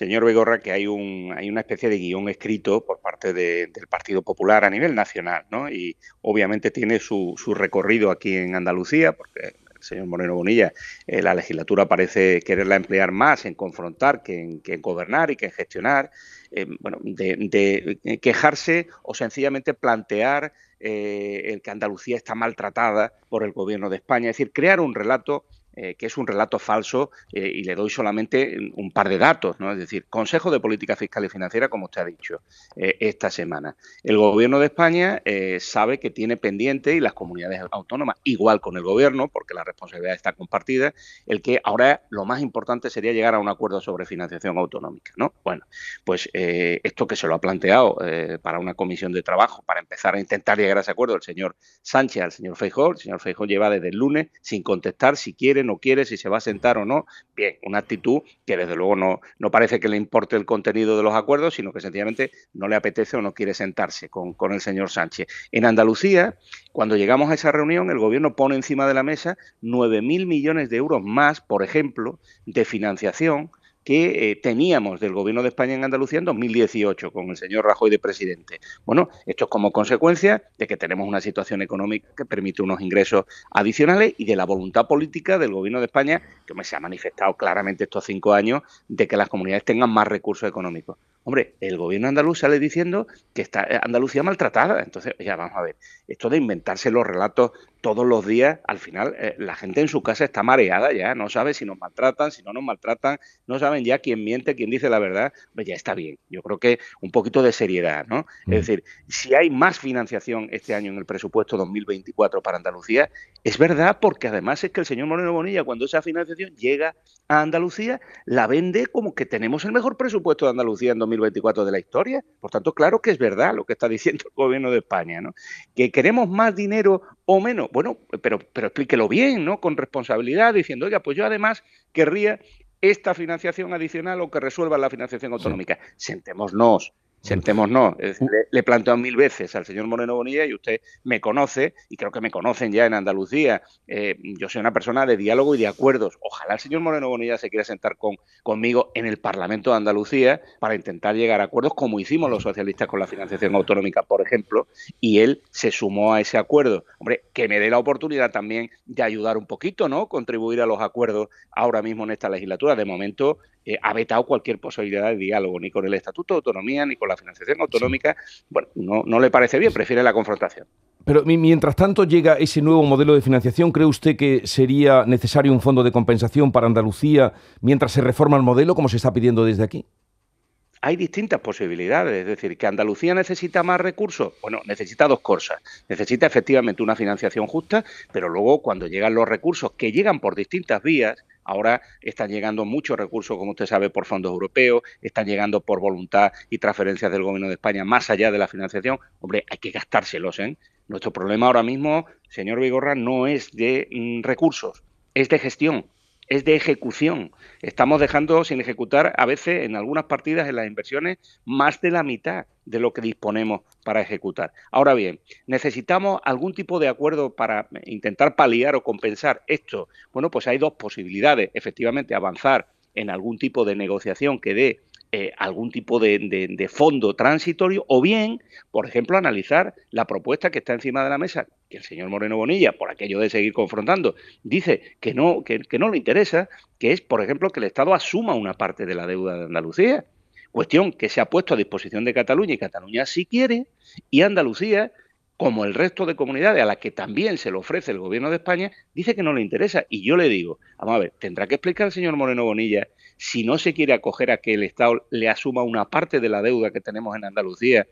señor 0.01 0.25
Begorra, 0.25 0.61
que 0.61 0.73
hay, 0.73 0.87
un, 0.87 1.35
hay 1.37 1.51
una 1.51 1.61
especie 1.61 1.91
de 1.91 1.99
guion 1.99 2.27
escrito 2.31 2.87
por 2.87 3.01
parte 3.03 3.35
del 3.35 3.87
Partido 3.87 4.23
Popular 4.23 4.65
a 4.65 4.71
nivel 4.71 4.95
nacional, 4.95 5.45
¿no? 5.51 5.69
Y 5.69 5.95
obviamente 6.23 6.71
tiene 6.71 6.99
su, 6.99 7.37
recorrido 7.55 8.11
aquí 8.11 8.35
en 8.35 8.55
Andalucía, 8.55 9.13
porque 9.13 9.57
el 9.77 9.83
señor 9.83 10.07
Moreno 10.07 10.37
Bonilla, 10.37 10.73
eh, 11.07 11.21
la 11.21 11.35
legislatura 11.35 11.87
parece 11.87 12.41
quererla 12.41 12.77
emplear 12.77 13.13
más 13.13 13.45
en 13.45 13.53
confrontar 13.53 14.23
que 14.23 14.41
en, 14.41 14.81
gobernar 14.81 15.31
y 15.33 15.37
que 15.37 15.47
en 15.47 15.53
gestionar, 15.53 16.11
eh, 16.51 16.65
bueno, 16.81 16.97
de, 17.03 18.19
quejarse 18.23 18.89
o 19.03 19.13
sencillamente 19.13 19.75
plantear 19.75 20.55
eh, 20.79 21.43
el 21.45 21.61
que 21.61 21.73
Andalucía 21.73 22.17
está 22.17 22.35
maltratada 22.35 23.13
por 23.29 23.45
el 23.45 23.53
gobierno 23.53 23.91
de 23.91 23.97
España, 23.97 24.31
es 24.31 24.39
decir, 24.39 24.51
crear 24.51 24.81
un 24.81 24.95
relato 24.95 25.45
eh, 25.83 25.95
que 25.95 26.05
es 26.05 26.19
un 26.19 26.27
relato 26.27 26.59
falso 26.59 27.11
eh, 27.33 27.51
y 27.55 27.65
le 27.65 27.75
doy 27.75 27.89
solamente 27.89 28.55
un 28.75 28.91
par 28.91 29.09
de 29.09 29.17
datos, 29.17 29.59
¿no? 29.61 29.73
Es 29.73 29.79
decir, 29.79 30.05
Consejo 30.11 30.51
de 30.51 30.61
Política 30.61 30.95
Fiscal 30.95 31.25
y 31.25 31.31
Financiera, 31.31 31.69
como 31.69 31.87
usted 31.87 32.03
ha 32.03 32.05
dicho, 32.05 32.43
eh, 32.77 32.99
esta 33.01 33.31
semana. 33.31 33.77
El 34.03 34.19
Gobierno 34.19 34.59
de 34.59 34.67
España 34.67 35.23
sabe 35.59 35.99
que 35.99 36.11
tiene 36.11 36.37
pendiente, 36.37 36.95
y 36.95 37.01
las 37.01 37.15
comunidades 37.15 37.63
autónomas, 37.71 38.17
igual 38.25 38.61
con 38.61 38.77
el 38.77 38.83
Gobierno, 38.83 39.29
porque 39.29 39.55
la 39.55 39.65
responsabilidad 39.65 40.15
está 40.15 40.35
compartida, 40.35 40.93
el 41.27 41.41
que 41.41 41.63
ahora 41.65 42.03
lo 42.11 42.27
más 42.27 42.43
importante 42.43 42.91
sería 42.91 43.13
llegar 43.13 43.35
a 43.35 43.39
un 43.39 43.49
acuerdo 43.49 43.81
sobre 43.81 44.05
financiación 44.05 44.59
autonómica, 44.59 45.13
¿no? 45.17 45.33
Bueno, 45.45 45.65
pues 46.05 46.29
esto 46.33 47.07
que 47.07 47.17
se 47.17 47.27
lo 47.27 47.35
ha 47.35 47.41
planteado 47.41 47.97
para 48.43 48.59
una 48.59 48.75
comisión 48.75 49.13
de 49.13 49.23
trabajo, 49.23 49.63
para 49.63 49.81
empezar 49.81 50.15
a 50.15 50.21
intentar 50.21 50.59
llegar 50.59 50.77
a 50.77 50.81
ese 50.83 50.91
acuerdo, 50.91 51.15
el 51.15 51.23
señor 51.23 51.57
Sánchez 51.83 52.23
al 52.23 52.33
señor 52.33 52.57
Feijó, 52.57 52.91
el 52.91 52.99
señor 52.99 53.21
Feijó 53.21 53.47
lleva 53.47 53.71
desde 53.71 53.89
el 53.89 53.97
lunes 53.97 54.29
sin 54.43 54.63
contestar 54.63 55.17
si 55.17 55.33
quiere 55.33 55.65
no 55.71 55.79
quiere, 55.79 56.05
si 56.05 56.17
se 56.17 56.29
va 56.29 56.39
a 56.39 56.41
sentar 56.41 56.79
o 56.79 56.85
no. 56.85 57.07
Bien, 57.37 57.57
una 57.63 57.79
actitud 57.79 58.23
que 58.45 58.57
desde 58.57 58.77
luego 58.77 58.97
no, 58.97 59.21
no 59.39 59.51
parece 59.51 59.79
que 59.79 59.89
le 59.89 59.97
importe 59.97 60.37
el 60.37 60.45
contenido 60.45 60.97
de 60.97 61.03
los 61.03 61.15
acuerdos, 61.15 61.55
sino 61.55 61.73
que 61.73 61.81
sencillamente 61.81 62.33
no 62.53 62.69
le 62.69 62.77
apetece 62.77 63.17
o 63.17 63.23
no 63.23 63.33
quiere 63.33 63.55
sentarse 63.55 64.09
con, 64.09 64.35
con 64.35 64.53
el 64.53 64.61
señor 64.61 64.91
Sánchez. 64.91 65.29
En 65.53 65.65
Andalucía, 65.65 66.37
cuando 66.73 66.97
llegamos 66.97 67.31
a 67.31 67.35
esa 67.35 67.53
reunión, 67.53 67.91
el 67.91 67.99
gobierno 67.99 68.35
pone 68.35 68.57
encima 68.57 68.87
de 68.87 68.95
la 68.95 69.03
mesa 69.03 69.39
9.000 69.63 70.27
millones 70.27 70.71
de 70.71 70.77
euros 70.77 71.03
más, 71.03 71.41
por 71.41 71.63
ejemplo, 71.63 72.19
de 72.47 72.65
financiación 72.65 73.51
que 73.85 74.31
eh, 74.31 74.37
teníamos 74.37 75.01
del 75.01 75.13
Gobierno 75.13 75.43
de 75.43 75.49
España 75.49 75.75
en 75.75 75.85
Andalucía 75.85 76.19
en 76.19 76.27
2018 76.27 77.11
con 77.11 77.31
el 77.31 77.37
señor 77.37 77.65
Rajoy 77.65 77.91
de 77.91 77.99
presidente. 77.99 78.61
Bueno, 78.85 79.09
esto 79.27 79.45
es 79.45 79.51
como 79.51 79.73
consecuencia 79.73 80.43
de 80.59 80.67
que 80.67 80.77
tenemos 80.77 81.09
una 81.09 81.21
situación 81.21 81.63
económica 81.63 82.09
que 82.17 82.25
permite 82.25 82.63
unos 82.63 82.81
ingresos 82.81 83.25
adicionales 83.51 84.15
y 84.19 84.25
de 84.25 84.37
la 84.37 84.45
voluntad 84.45 84.87
política 84.87 85.39
del 85.39 85.53
Gobierno 85.53 85.81
de 85.81 85.87
España, 85.87 86.23
que 86.47 86.55
me 86.55 86.65
se 86.65 86.77
ha 86.77 86.81
manifestado 86.81 87.35
claramente 87.35 87.85
estos 87.85 88.05
cinco 88.05 88.35
años, 88.35 88.63
de 88.89 89.09
que 89.09 89.17
las 89.17 89.29
comunidades 89.29 89.65
tengan 89.65 89.91
más 89.91 90.07
recursos 90.07 90.49
económicos. 90.49 90.97
Hombre, 91.25 91.55
el 91.61 91.77
gobierno 91.77 92.09
andaluz 92.09 92.39
sale 92.39 92.59
diciendo 92.59 93.07
que 93.35 93.43
está 93.43 93.65
eh, 93.65 93.79
Andalucía 93.83 94.23
maltratada. 94.23 94.83
Entonces, 94.83 95.15
ya 95.19 95.37
vamos 95.37 95.57
a 95.57 95.63
ver, 95.63 95.77
esto 96.09 96.31
de 96.31 96.39
inventarse 96.39 96.91
los 96.91 97.07
relatos 97.07 97.53
todos 97.81 98.07
los 98.07 98.27
días, 98.27 98.61
al 98.67 98.79
final 98.79 99.15
eh, 99.19 99.35
la 99.39 99.55
gente 99.55 99.81
en 99.81 99.89
su 99.89 100.03
casa 100.03 100.25
está 100.25 100.43
mareada 100.43 100.93
ya, 100.93 101.15
no 101.15 101.29
sabe 101.29 101.55
si 101.55 101.65
nos 101.65 101.79
maltratan, 101.79 102.31
si 102.31 102.43
no 102.43 102.53
nos 102.53 102.63
maltratan, 102.63 103.19
no 103.47 103.59
saben 103.59 103.85
ya 103.85 103.99
quién 103.99 104.23
miente, 104.23 104.55
quién 104.55 104.71
dice 104.71 104.91
la 104.91 104.99
verdad, 104.99 105.33
pues 105.55 105.67
ya 105.67 105.75
está 105.75 105.95
bien. 105.95 106.19
Yo 106.29 106.43
creo 106.43 106.59
que 106.59 106.79
un 107.01 107.11
poquito 107.11 107.43
de 107.43 107.53
seriedad, 107.53 108.07
¿no? 108.07 108.27
Es 108.43 108.47
mm. 108.47 108.51
decir, 108.51 108.85
si 109.09 109.35
hay 109.35 109.51
más 109.51 109.79
financiación 109.79 110.49
este 110.53 110.75
año 110.75 110.93
en 110.93 110.99
el 110.99 111.07
presupuesto 111.07 111.57
2024 111.57 112.43
para 112.43 112.59
Andalucía, 112.59 113.11
Es 113.43 113.57
verdad, 113.57 113.99
porque 114.01 114.29
además 114.29 114.63
es 114.65 114.71
que 114.71 114.81
el 114.81 114.87
señor 114.87 115.07
Moreno 115.07 115.33
Bonilla, 115.33 115.65
cuando 115.65 115.87
esa 115.87 116.03
financiación 116.03 116.55
llega 116.57 116.95
a 117.27 117.41
Andalucía, 117.41 118.01
la 118.27 118.47
vende 118.47 118.87
como 118.87 119.15
que 119.15 119.25
tenemos 119.25 119.65
el 119.65 119.73
mejor 119.73 119.97
presupuesto 119.97 120.45
de 120.45 120.51
Andalucía 120.51 120.93
en 120.93 120.99
2024 120.99 121.65
de 121.65 121.73
la 121.73 121.79
historia. 121.79 122.25
Por 122.39 122.51
tanto, 122.51 122.75
claro 122.75 123.01
que 123.01 123.11
es 123.11 123.19
verdad 123.19 123.55
lo 123.55 123.65
que 123.65 123.73
está 123.73 123.89
diciendo 123.89 124.25
el 124.27 124.33
gobierno 124.35 124.71
de 124.71 124.79
España, 124.79 125.23
¿no? 125.23 125.35
Que 125.75 125.91
queremos 125.91 126.29
más 126.29 126.55
dinero 126.55 127.03
o 127.25 127.41
menos. 127.41 127.69
Bueno, 127.73 127.99
pero, 128.21 128.39
pero 128.53 128.67
explíquelo 128.67 129.09
bien, 129.09 129.45
¿no? 129.45 129.59
Con 129.59 129.77
responsabilidad, 129.77 130.53
diciendo, 130.53 130.85
oiga, 130.85 131.01
pues 131.01 131.17
yo 131.17 131.25
además 131.25 131.65
querría 131.93 132.41
esta 132.83 133.15
financiación 133.15 133.73
adicional 133.73 134.21
o 134.21 134.31
que 134.31 134.41
resuelva 134.41 134.77
la 134.77 134.91
financiación 134.91 135.33
autonómica. 135.33 135.79
Sentémonos, 135.97 136.93
Sentémonos, 137.23 137.97
le, 137.99 138.15
le 138.51 138.63
planteo 138.63 138.97
mil 138.97 139.15
veces 139.15 139.55
al 139.55 139.67
señor 139.67 139.87
Moreno 139.87 140.15
Bonilla 140.15 140.47
y 140.47 140.55
usted 140.55 140.81
me 141.05 141.21
conoce, 141.21 141.75
y 141.89 141.97
creo 141.97 142.11
que 142.11 142.21
me 142.21 142.31
conocen 142.31 142.73
ya 142.73 142.87
en 142.87 142.95
Andalucía. 142.95 143.63
Eh, 143.87 144.17
yo 144.39 144.49
soy 144.49 144.61
una 144.61 144.73
persona 144.73 145.05
de 145.05 145.17
diálogo 145.17 145.55
y 145.55 145.59
de 145.59 145.67
acuerdos. 145.67 146.19
Ojalá 146.21 146.55
el 146.55 146.61
señor 146.61 146.81
Moreno 146.81 147.09
Bonilla 147.09 147.37
se 147.37 147.51
quiera 147.51 147.65
sentar 147.65 147.97
con, 147.99 148.17
conmigo 148.43 148.91
en 148.95 149.07
el 149.07 149.19
Parlamento 149.19 149.71
de 149.71 149.77
Andalucía 149.77 150.41
para 150.61 150.75
intentar 150.75 151.15
llegar 151.15 151.41
a 151.41 151.45
acuerdos, 151.45 151.75
como 151.75 152.01
hicimos 152.01 152.31
los 152.31 152.43
socialistas 152.43 152.89
con 152.89 153.01
la 153.01 153.07
financiación 153.07 153.55
autonómica, 153.55 154.03
por 154.03 154.23
ejemplo, 154.23 154.67
y 154.99 155.21
él 155.21 155.43
se 155.51 155.71
sumó 155.71 156.15
a 156.15 156.21
ese 156.21 156.39
acuerdo. 156.39 156.85
Hombre, 156.99 157.25
que 157.35 157.49
me 157.49 157.61
dé 157.61 157.69
la 157.69 157.79
oportunidad 157.79 158.31
también 158.31 158.71
de 158.87 159.03
ayudar 159.03 159.37
un 159.37 159.47
poquito, 159.47 159.89
¿no? 159.89 160.09
Contribuir 160.09 160.63
a 160.63 160.67
los 160.67 160.81
acuerdos 160.81 161.29
ahora 161.53 161.83
mismo 161.83 162.05
en 162.05 162.13
esta 162.13 162.29
legislatura. 162.29 162.77
De 162.77 162.85
momento, 162.85 163.39
eh, 163.65 163.77
ha 163.83 163.93
vetado 163.93 164.25
cualquier 164.25 164.59
posibilidad 164.59 165.11
de 165.11 165.17
diálogo, 165.17 165.61
ni 165.61 165.71
con 165.71 165.87
el 165.87 165.95
Estatuto 165.95 166.35
de 166.35 166.37
Autonomía, 166.39 166.87
ni 166.87 166.97
con 166.97 167.09
la 167.09 167.17
financiación 167.17 167.61
autonómica. 167.61 168.17
Bueno, 168.49 168.69
no, 168.75 169.03
no 169.05 169.21
le 169.21 169.31
parece 169.31 169.59
bien, 169.59 169.73
prefiere 169.73 170.03
la 170.03 170.13
confrontación. 170.13 170.67
Pero 171.05 171.25
mientras 171.25 171.77
tanto 171.77 172.05
llega 172.05 172.35
ese 172.35 172.63
nuevo 172.63 172.83
modelo 172.83 173.15
de 173.15 173.23
financiación, 173.23 173.73
¿cree 173.73 173.87
usted 173.87 174.17
que 174.17 174.47
sería 174.47 175.05
necesario 175.07 175.53
un 175.53 175.61
fondo 175.61 175.83
de 175.83 175.93
compensación 175.93 176.53
para 176.53 176.67
Andalucía 176.67 177.33
mientras 177.61 177.93
se 177.93 178.01
reforma 178.01 178.37
el 178.37 178.43
modelo, 178.43 178.75
como 178.75 178.89
se 178.89 178.97
está 178.97 179.13
pidiendo 179.13 179.45
desde 179.45 179.65
aquí? 179.65 179.87
hay 180.83 180.97
distintas 180.97 181.41
posibilidades. 181.41 182.21
Es 182.21 182.27
decir, 182.27 182.57
que 182.57 182.67
Andalucía 182.67 183.15
necesita 183.15 183.63
más 183.63 183.81
recursos. 183.81 184.33
Bueno, 184.41 184.61
necesita 184.65 185.09
dos 185.09 185.21
cosas. 185.21 185.61
Necesita 185.89 186.27
efectivamente 186.27 186.83
una 186.83 186.97
financiación 186.97 187.47
justa, 187.47 187.85
pero 188.13 188.29
luego 188.29 188.63
cuando 188.63 188.87
llegan 188.87 189.15
los 189.15 189.29
recursos 189.29 189.73
que 189.73 189.93
llegan 189.93 190.21
por 190.21 190.35
distintas 190.35 190.83
vías, 190.83 191.23
Ahora 191.45 191.83
están 192.01 192.31
llegando 192.31 192.65
muchos 192.65 192.99
recursos, 192.99 193.37
como 193.37 193.53
usted 193.53 193.67
sabe, 193.67 193.91
por 193.91 194.07
fondos 194.07 194.33
europeos, 194.33 194.83
están 195.01 195.27
llegando 195.27 195.61
por 195.61 195.81
voluntad 195.81 196.33
y 196.49 196.59
transferencias 196.59 197.11
del 197.11 197.23
Gobierno 197.23 197.49
de 197.49 197.55
España, 197.55 197.85
más 197.85 198.11
allá 198.11 198.31
de 198.31 198.39
la 198.39 198.49
financiación. 198.49 198.99
Hombre, 199.21 199.45
hay 199.51 199.59
que 199.59 199.71
gastárselos. 199.71 200.39
¿eh? 200.39 200.57
Nuestro 200.89 201.13
problema 201.13 201.47
ahora 201.47 201.63
mismo, 201.63 202.07
señor 202.29 202.61
Vigorra, 202.61 202.95
no 202.95 203.27
es 203.27 203.51
de 203.53 203.89
mm, 203.91 204.23
recursos, 204.23 204.83
es 205.15 205.29
de 205.29 205.39
gestión 205.39 205.87
es 206.31 206.45
de 206.45 206.55
ejecución. 206.55 207.33
Estamos 207.61 208.01
dejando 208.01 208.45
sin 208.45 208.61
ejecutar 208.61 209.13
a 209.19 209.27
veces 209.27 209.65
en 209.65 209.75
algunas 209.77 210.05
partidas 210.05 210.49
en 210.49 210.57
las 210.57 210.67
inversiones 210.67 211.19
más 211.45 211.81
de 211.81 211.91
la 211.91 212.05
mitad 212.05 212.47
de 212.65 212.79
lo 212.79 212.93
que 212.93 213.03
disponemos 213.03 213.63
para 213.85 214.01
ejecutar. 214.01 214.53
Ahora 214.71 214.95
bien, 214.95 215.19
¿necesitamos 215.47 216.21
algún 216.25 216.55
tipo 216.55 216.79
de 216.79 216.87
acuerdo 216.87 217.35
para 217.35 217.69
intentar 217.85 218.37
paliar 218.37 218.77
o 218.77 218.85
compensar 218.85 219.43
esto? 219.49 219.89
Bueno, 220.13 220.31
pues 220.31 220.47
hay 220.47 220.57
dos 220.57 220.75
posibilidades. 220.75 221.51
Efectivamente, 221.53 222.15
avanzar 222.15 222.69
en 222.95 223.11
algún 223.11 223.37
tipo 223.37 223.65
de 223.65 223.75
negociación 223.75 224.41
que 224.41 224.55
dé 224.55 224.81
eh, 225.13 225.33
algún 225.37 225.73
tipo 225.73 225.99
de, 225.99 226.69
fondo 226.73 227.15
transitorio 227.15 227.85
o 227.89 228.01
bien, 228.01 228.43
por 228.71 228.87
ejemplo, 228.87 229.19
analizar 229.19 229.75
la 229.91 230.07
propuesta 230.07 230.51
que 230.51 230.61
está 230.61 230.73
encima 230.73 231.03
de 231.03 231.11
la 231.11 231.19
mesa, 231.19 231.49
que 231.69 231.79
el 231.79 231.83
señor 231.83 232.09
Moreno 232.09 232.37
Bonilla, 232.37 232.73
por 232.73 232.91
aquello 232.91 233.19
de 233.19 233.29
seguir 233.29 233.53
confrontando, 233.53 234.15
dice 234.45 234.97
que 235.01 235.13
no, 235.13 235.43
que, 235.43 235.59
que 235.61 235.81
no 235.81 235.91
le 235.91 235.97
interesa, 235.97 236.49
que 236.79 236.93
es, 236.93 237.01
por 237.01 237.23
ejemplo, 237.23 237.51
que 237.51 237.59
el 237.59 237.67
Estado 237.67 237.93
asuma 237.93 238.35
una 238.35 238.55
parte 238.55 238.87
de 238.87 238.95
la 238.95 239.09
deuda 239.09 239.37
de 239.37 239.45
Andalucía. 239.47 240.05
Cuestión 240.53 240.93
que 240.93 241.09
se 241.09 241.21
ha 241.21 241.27
puesto 241.27 241.55
a 241.55 241.57
disposición 241.57 242.05
de 242.05 242.15
Cataluña 242.15 242.55
y 242.55 242.59
Cataluña 242.59 243.05
sí 243.05 243.27
quiere, 243.27 243.67
y 244.11 244.23
Andalucía 244.23 244.93
como 245.41 245.65
el 245.65 245.73
resto 245.73 246.05
de 246.05 246.17
comunidades 246.17 246.63
a 246.63 246.67
las 246.67 246.77
que 246.77 246.91
también 246.91 247.39
se 247.39 247.51
le 247.51 247.57
ofrece 247.57 247.93
el 247.93 247.99
gobierno 247.99 248.29
de 248.29 248.37
España, 248.37 248.73
dice 248.93 249.15
que 249.15 249.23
no 249.23 249.33
le 249.33 249.41
interesa. 249.41 249.87
Y 249.89 250.05
yo 250.05 250.19
le 250.19 250.29
digo, 250.29 250.59
vamos 250.77 250.97
a 250.97 250.99
ver, 250.99 251.15
tendrá 251.19 251.47
que 251.47 251.55
explicar 251.55 251.87
el 251.87 251.93
señor 251.93 252.15
Moreno 252.15 252.45
Bonilla 252.45 252.89
si 253.17 253.43
no 253.43 253.57
se 253.57 253.73
quiere 253.73 253.95
acoger 253.95 254.31
a 254.33 254.37
que 254.37 254.53
el 254.53 254.65
Estado 254.65 255.07
le 255.09 255.31
asuma 255.31 255.63
una 255.63 255.87
parte 255.87 256.21
de 256.21 256.29
la 256.29 256.43
deuda 256.43 256.73
que 256.73 256.83
tenemos 256.83 257.17
en 257.17 257.25
Andalucía, 257.25 257.87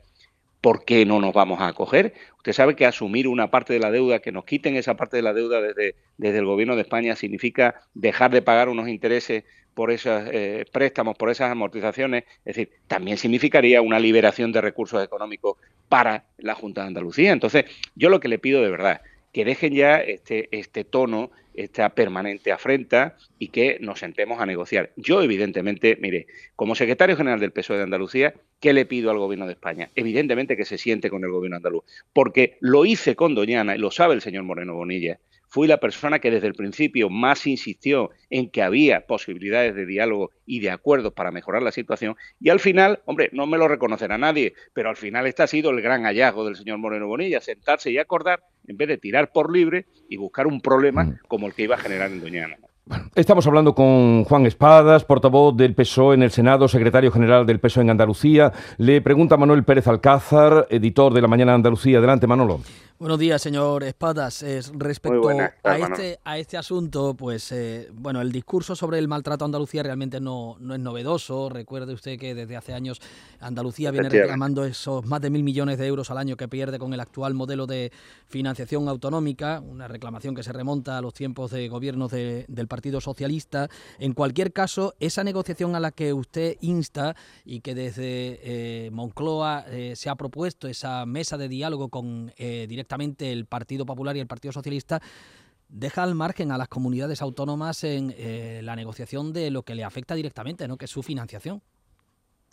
¿por 0.61 0.85
qué 0.85 1.07
no 1.07 1.21
nos 1.21 1.33
vamos 1.33 1.62
a 1.62 1.69
acoger? 1.69 2.12
Usted 2.37 2.52
sabe 2.52 2.76
que 2.76 2.85
asumir 2.85 3.26
una 3.26 3.50
parte 3.50 3.73
de 3.73 3.81
la 3.81 3.90
deuda, 3.90 4.19
que 4.19 4.31
nos 4.31 4.45
quiten 4.45 4.76
esa 4.76 4.99
parte 4.99 5.17
de 5.17 5.23
la 5.23 5.33
deuda 5.33 5.62
desde, 5.62 5.95
desde 6.19 6.40
el 6.40 6.45
gobierno 6.45 6.76
de 6.76 6.83
España, 6.83 7.17
significa 7.17 7.76
dejar 7.95 8.31
de 8.31 8.43
pagar 8.43 8.69
unos 8.69 8.88
intereses 8.88 9.45
por 9.78 9.92
esos 9.92 10.25
eh, 10.32 10.64
préstamos, 10.73 11.16
por 11.16 11.30
esas 11.30 11.52
amortizaciones, 11.52 12.25
es 12.44 12.56
decir, 12.56 12.70
también 12.88 13.16
significaría 13.16 13.80
una 13.80 14.00
liberación 14.00 14.50
de 14.50 14.61
recursos 14.61 15.04
económicos 15.04 15.56
para 15.88 16.25
la 16.38 16.56
Junta 16.56 16.80
de 16.80 16.88
Andalucía. 16.88 17.30
Entonces, 17.30 17.64
yo 17.94 18.08
lo 18.08 18.18
que 18.18 18.26
le 18.26 18.40
pido 18.40 18.61
de 18.61 18.73
verdad, 18.73 19.02
que 19.32 19.44
dejen 19.44 19.73
ya 19.75 19.99
este, 19.99 20.49
este 20.50 20.82
tono, 20.82 21.30
esta 21.54 21.90
permanente 21.90 22.50
afrenta 22.50 23.16
y 23.38 23.50
que 23.50 23.78
nos 23.80 24.00
sentemos 24.00 24.40
a 24.40 24.47
negociar. 24.47 24.90
Yo, 24.97 25.23
evidentemente, 25.23 25.97
mire, 26.00 26.26
como 26.56 26.75
secretario 26.75 27.16
general 27.16 27.38
del 27.38 27.52
PSOE 27.52 27.76
de 27.76 27.85
Andalucía, 27.85 28.35
¿qué 28.58 28.73
le 28.73 28.85
pido 28.85 29.12
al 29.12 29.18
gobierno 29.18 29.47
de 29.47 29.52
España? 29.52 29.90
Evidentemente 29.94 30.56
que 30.56 30.64
se 30.64 30.76
siente 30.76 31.08
con 31.08 31.23
el 31.23 31.30
gobierno 31.30 31.58
andaluz, 31.58 31.85
porque 32.12 32.56
lo 32.58 32.85
hice 32.85 33.14
con 33.14 33.37
Doñana, 33.37 33.76
y 33.76 33.78
lo 33.78 33.92
sabe 33.92 34.14
el 34.14 34.23
señor 34.23 34.42
Moreno 34.42 34.75
Bonilla, 34.75 35.20
fui 35.49 35.67
la 35.67 35.78
persona 35.78 36.19
que 36.19 36.31
desde 36.31 36.47
el 36.47 36.55
principio 36.55 37.11
más 37.11 37.47
insistió 37.47 38.11
en 38.31 38.50
que 38.50 38.62
había 38.62 39.07
posibilidades 39.07 39.75
de 39.75 39.87
diálogo 39.87 40.31
y 40.47 40.61
de 40.61 40.71
acuerdos 40.71 41.12
para 41.14 41.31
mejorar 41.31 41.62
la 41.62 41.73
situación. 41.73 42.17
Y 42.40 42.50
al 42.50 42.61
final, 42.61 43.00
hombre, 43.07 43.31
no 43.33 43.47
me 43.47 43.59
lo 43.59 43.67
reconocerá 43.67 44.19
nadie, 44.19 44.55
pero 44.73 44.90
al 44.90 44.97
final 44.97 45.26
este 45.26 45.43
ha 45.43 45.47
sido 45.47 45.71
el 45.71 45.81
gran 45.81 46.05
hallazgo 46.05 46.45
del 46.45 46.57
señor 46.57 46.78
Moreno 46.78 47.07
Bonilla, 47.07 47.40
sentarse 47.40 47.90
y 47.90 47.99
acordar 47.99 48.40
en 48.67 48.76
vez 48.76 48.88
de 48.88 48.99
tirar 48.99 49.33
por 49.33 49.52
libre 49.52 49.87
y 50.09 50.17
buscar 50.17 50.47
un 50.47 50.61
problema 50.61 51.05
mm. 51.05 51.19
como 51.26 51.47
el 51.47 51.55
que 51.55 51.62
iba 51.62 51.75
a 51.75 51.78
generar 51.78 52.11
en 52.11 52.21
Doñana. 52.21 52.57
estamos 53.14 53.47
hablando 53.47 53.75
con 53.75 54.25
Juan 54.25 54.47
Espadas, 54.47 55.05
portavoz 55.05 55.57
del 55.57 55.75
PSOE 55.75 56.14
en 56.14 56.23
el 56.23 56.31
Senado, 56.31 56.69
secretario 56.69 57.11
general 57.11 57.47
del 57.47 57.61
PSOE 57.61 57.85
en 57.85 57.90
Andalucía. 57.90 58.52
Le 58.76 59.00
pregunta 59.00 59.37
Manuel 59.37 59.64
Pérez 59.64 59.87
Alcázar, 59.88 60.67
editor 60.71 61.14
de 61.14 61.23
La 61.23 61.28
Mañana 61.28 61.52
de 61.52 61.57
Andalucía. 61.57 61.99
Adelante, 61.99 62.26
Manolo. 62.26 62.61
Buenos 63.00 63.21
días, 63.21 63.40
señor 63.40 63.85
Espadas. 63.85 64.45
respecto 64.73 65.28
a, 65.62 65.78
este, 65.78 66.19
a 66.25 66.37
este 66.37 66.57
asunto, 66.57 67.14
pues 67.14 67.52
eh, 67.52 67.88
bueno, 67.93 68.21
el 68.21 68.33
discurso 68.33 68.75
sobre 68.75 68.99
el 68.99 69.07
maltrato 69.07 69.45
a 69.45 69.47
Andalucía 69.47 69.85
realmente 69.85 70.19
no, 70.19 70.57
no 70.59 70.75
es 70.75 70.81
novedoso. 70.81 71.49
Recuerde 71.49 71.93
usted 71.93 72.19
que 72.19 72.35
desde 72.35 72.57
hace 72.57 72.75
años 72.75 73.00
Andalucía 73.38 73.93
viene 73.93 74.09
reclamando 74.09 74.64
esos 74.64 75.07
más 75.07 75.21
de 75.21 75.31
mil 75.31 75.45
millones 75.45 75.78
de 75.78 75.87
euros 75.87 76.11
al 76.11 76.19
año 76.19 76.37
que 76.37 76.49
pierde 76.49 76.81
con 76.81 76.93
el 76.93 76.99
actual 76.99 77.35
modelo 77.35 77.69
de 77.69 77.93
financiación 78.26 78.88
autonómica, 78.88 79.61
una 79.61 79.87
reclamación 79.87 80.35
que 80.35 80.43
se 80.43 80.52
remonta 80.52 80.99
a 80.99 81.00
los 81.00 81.14
tiempos 81.14 81.52
de 81.52 81.69
gobiernos 81.69 82.11
del 82.11 82.67
Partido 82.69 83.00
Socialista. 83.00 83.69
En 84.00 84.12
cualquier 84.12 84.52
caso, 84.52 84.97
esa 84.99 85.23
negociación 85.23 85.76
a 85.76 85.81
la 85.81 85.93
que 85.93 86.12
usted 86.12 86.57
insta 86.62 87.14
y 87.45 87.61
que 87.61 87.76
desde 87.76 88.40
eh, 88.43 88.90
Moncloa 88.90 89.67
eh, 89.69 89.95
se 89.95 90.11
ha 90.11 90.17
propuesto, 90.17 90.67
esa 90.67 91.07
mesa 91.07 91.38
de 91.38 91.49
diálogo 91.49 91.90
con 91.90 92.33
directamente 92.88 93.33
el 93.33 93.45
Partido 93.45 93.85
Popular 93.85 94.16
y 94.16 94.21
el 94.21 94.26
Partido 94.26 94.50
Socialista, 94.50 95.02
deja 95.68 96.02
al 96.02 96.14
margen 96.14 96.50
a 96.52 96.57
las 96.57 96.68
comunidades 96.68 97.21
autónomas 97.21 97.85
en 97.85 98.14
eh, 98.16 98.62
la 98.64 98.76
negociación 98.76 99.35
de 99.35 99.50
lo 99.50 99.62
que 99.62 99.75
le 99.75 99.85
afecta 99.85 100.14
directamente, 100.14 100.66
¿no? 100.66 100.78
que 100.78 100.87
es 100.87 100.90
su 100.90 101.02
financiación. 101.02 101.61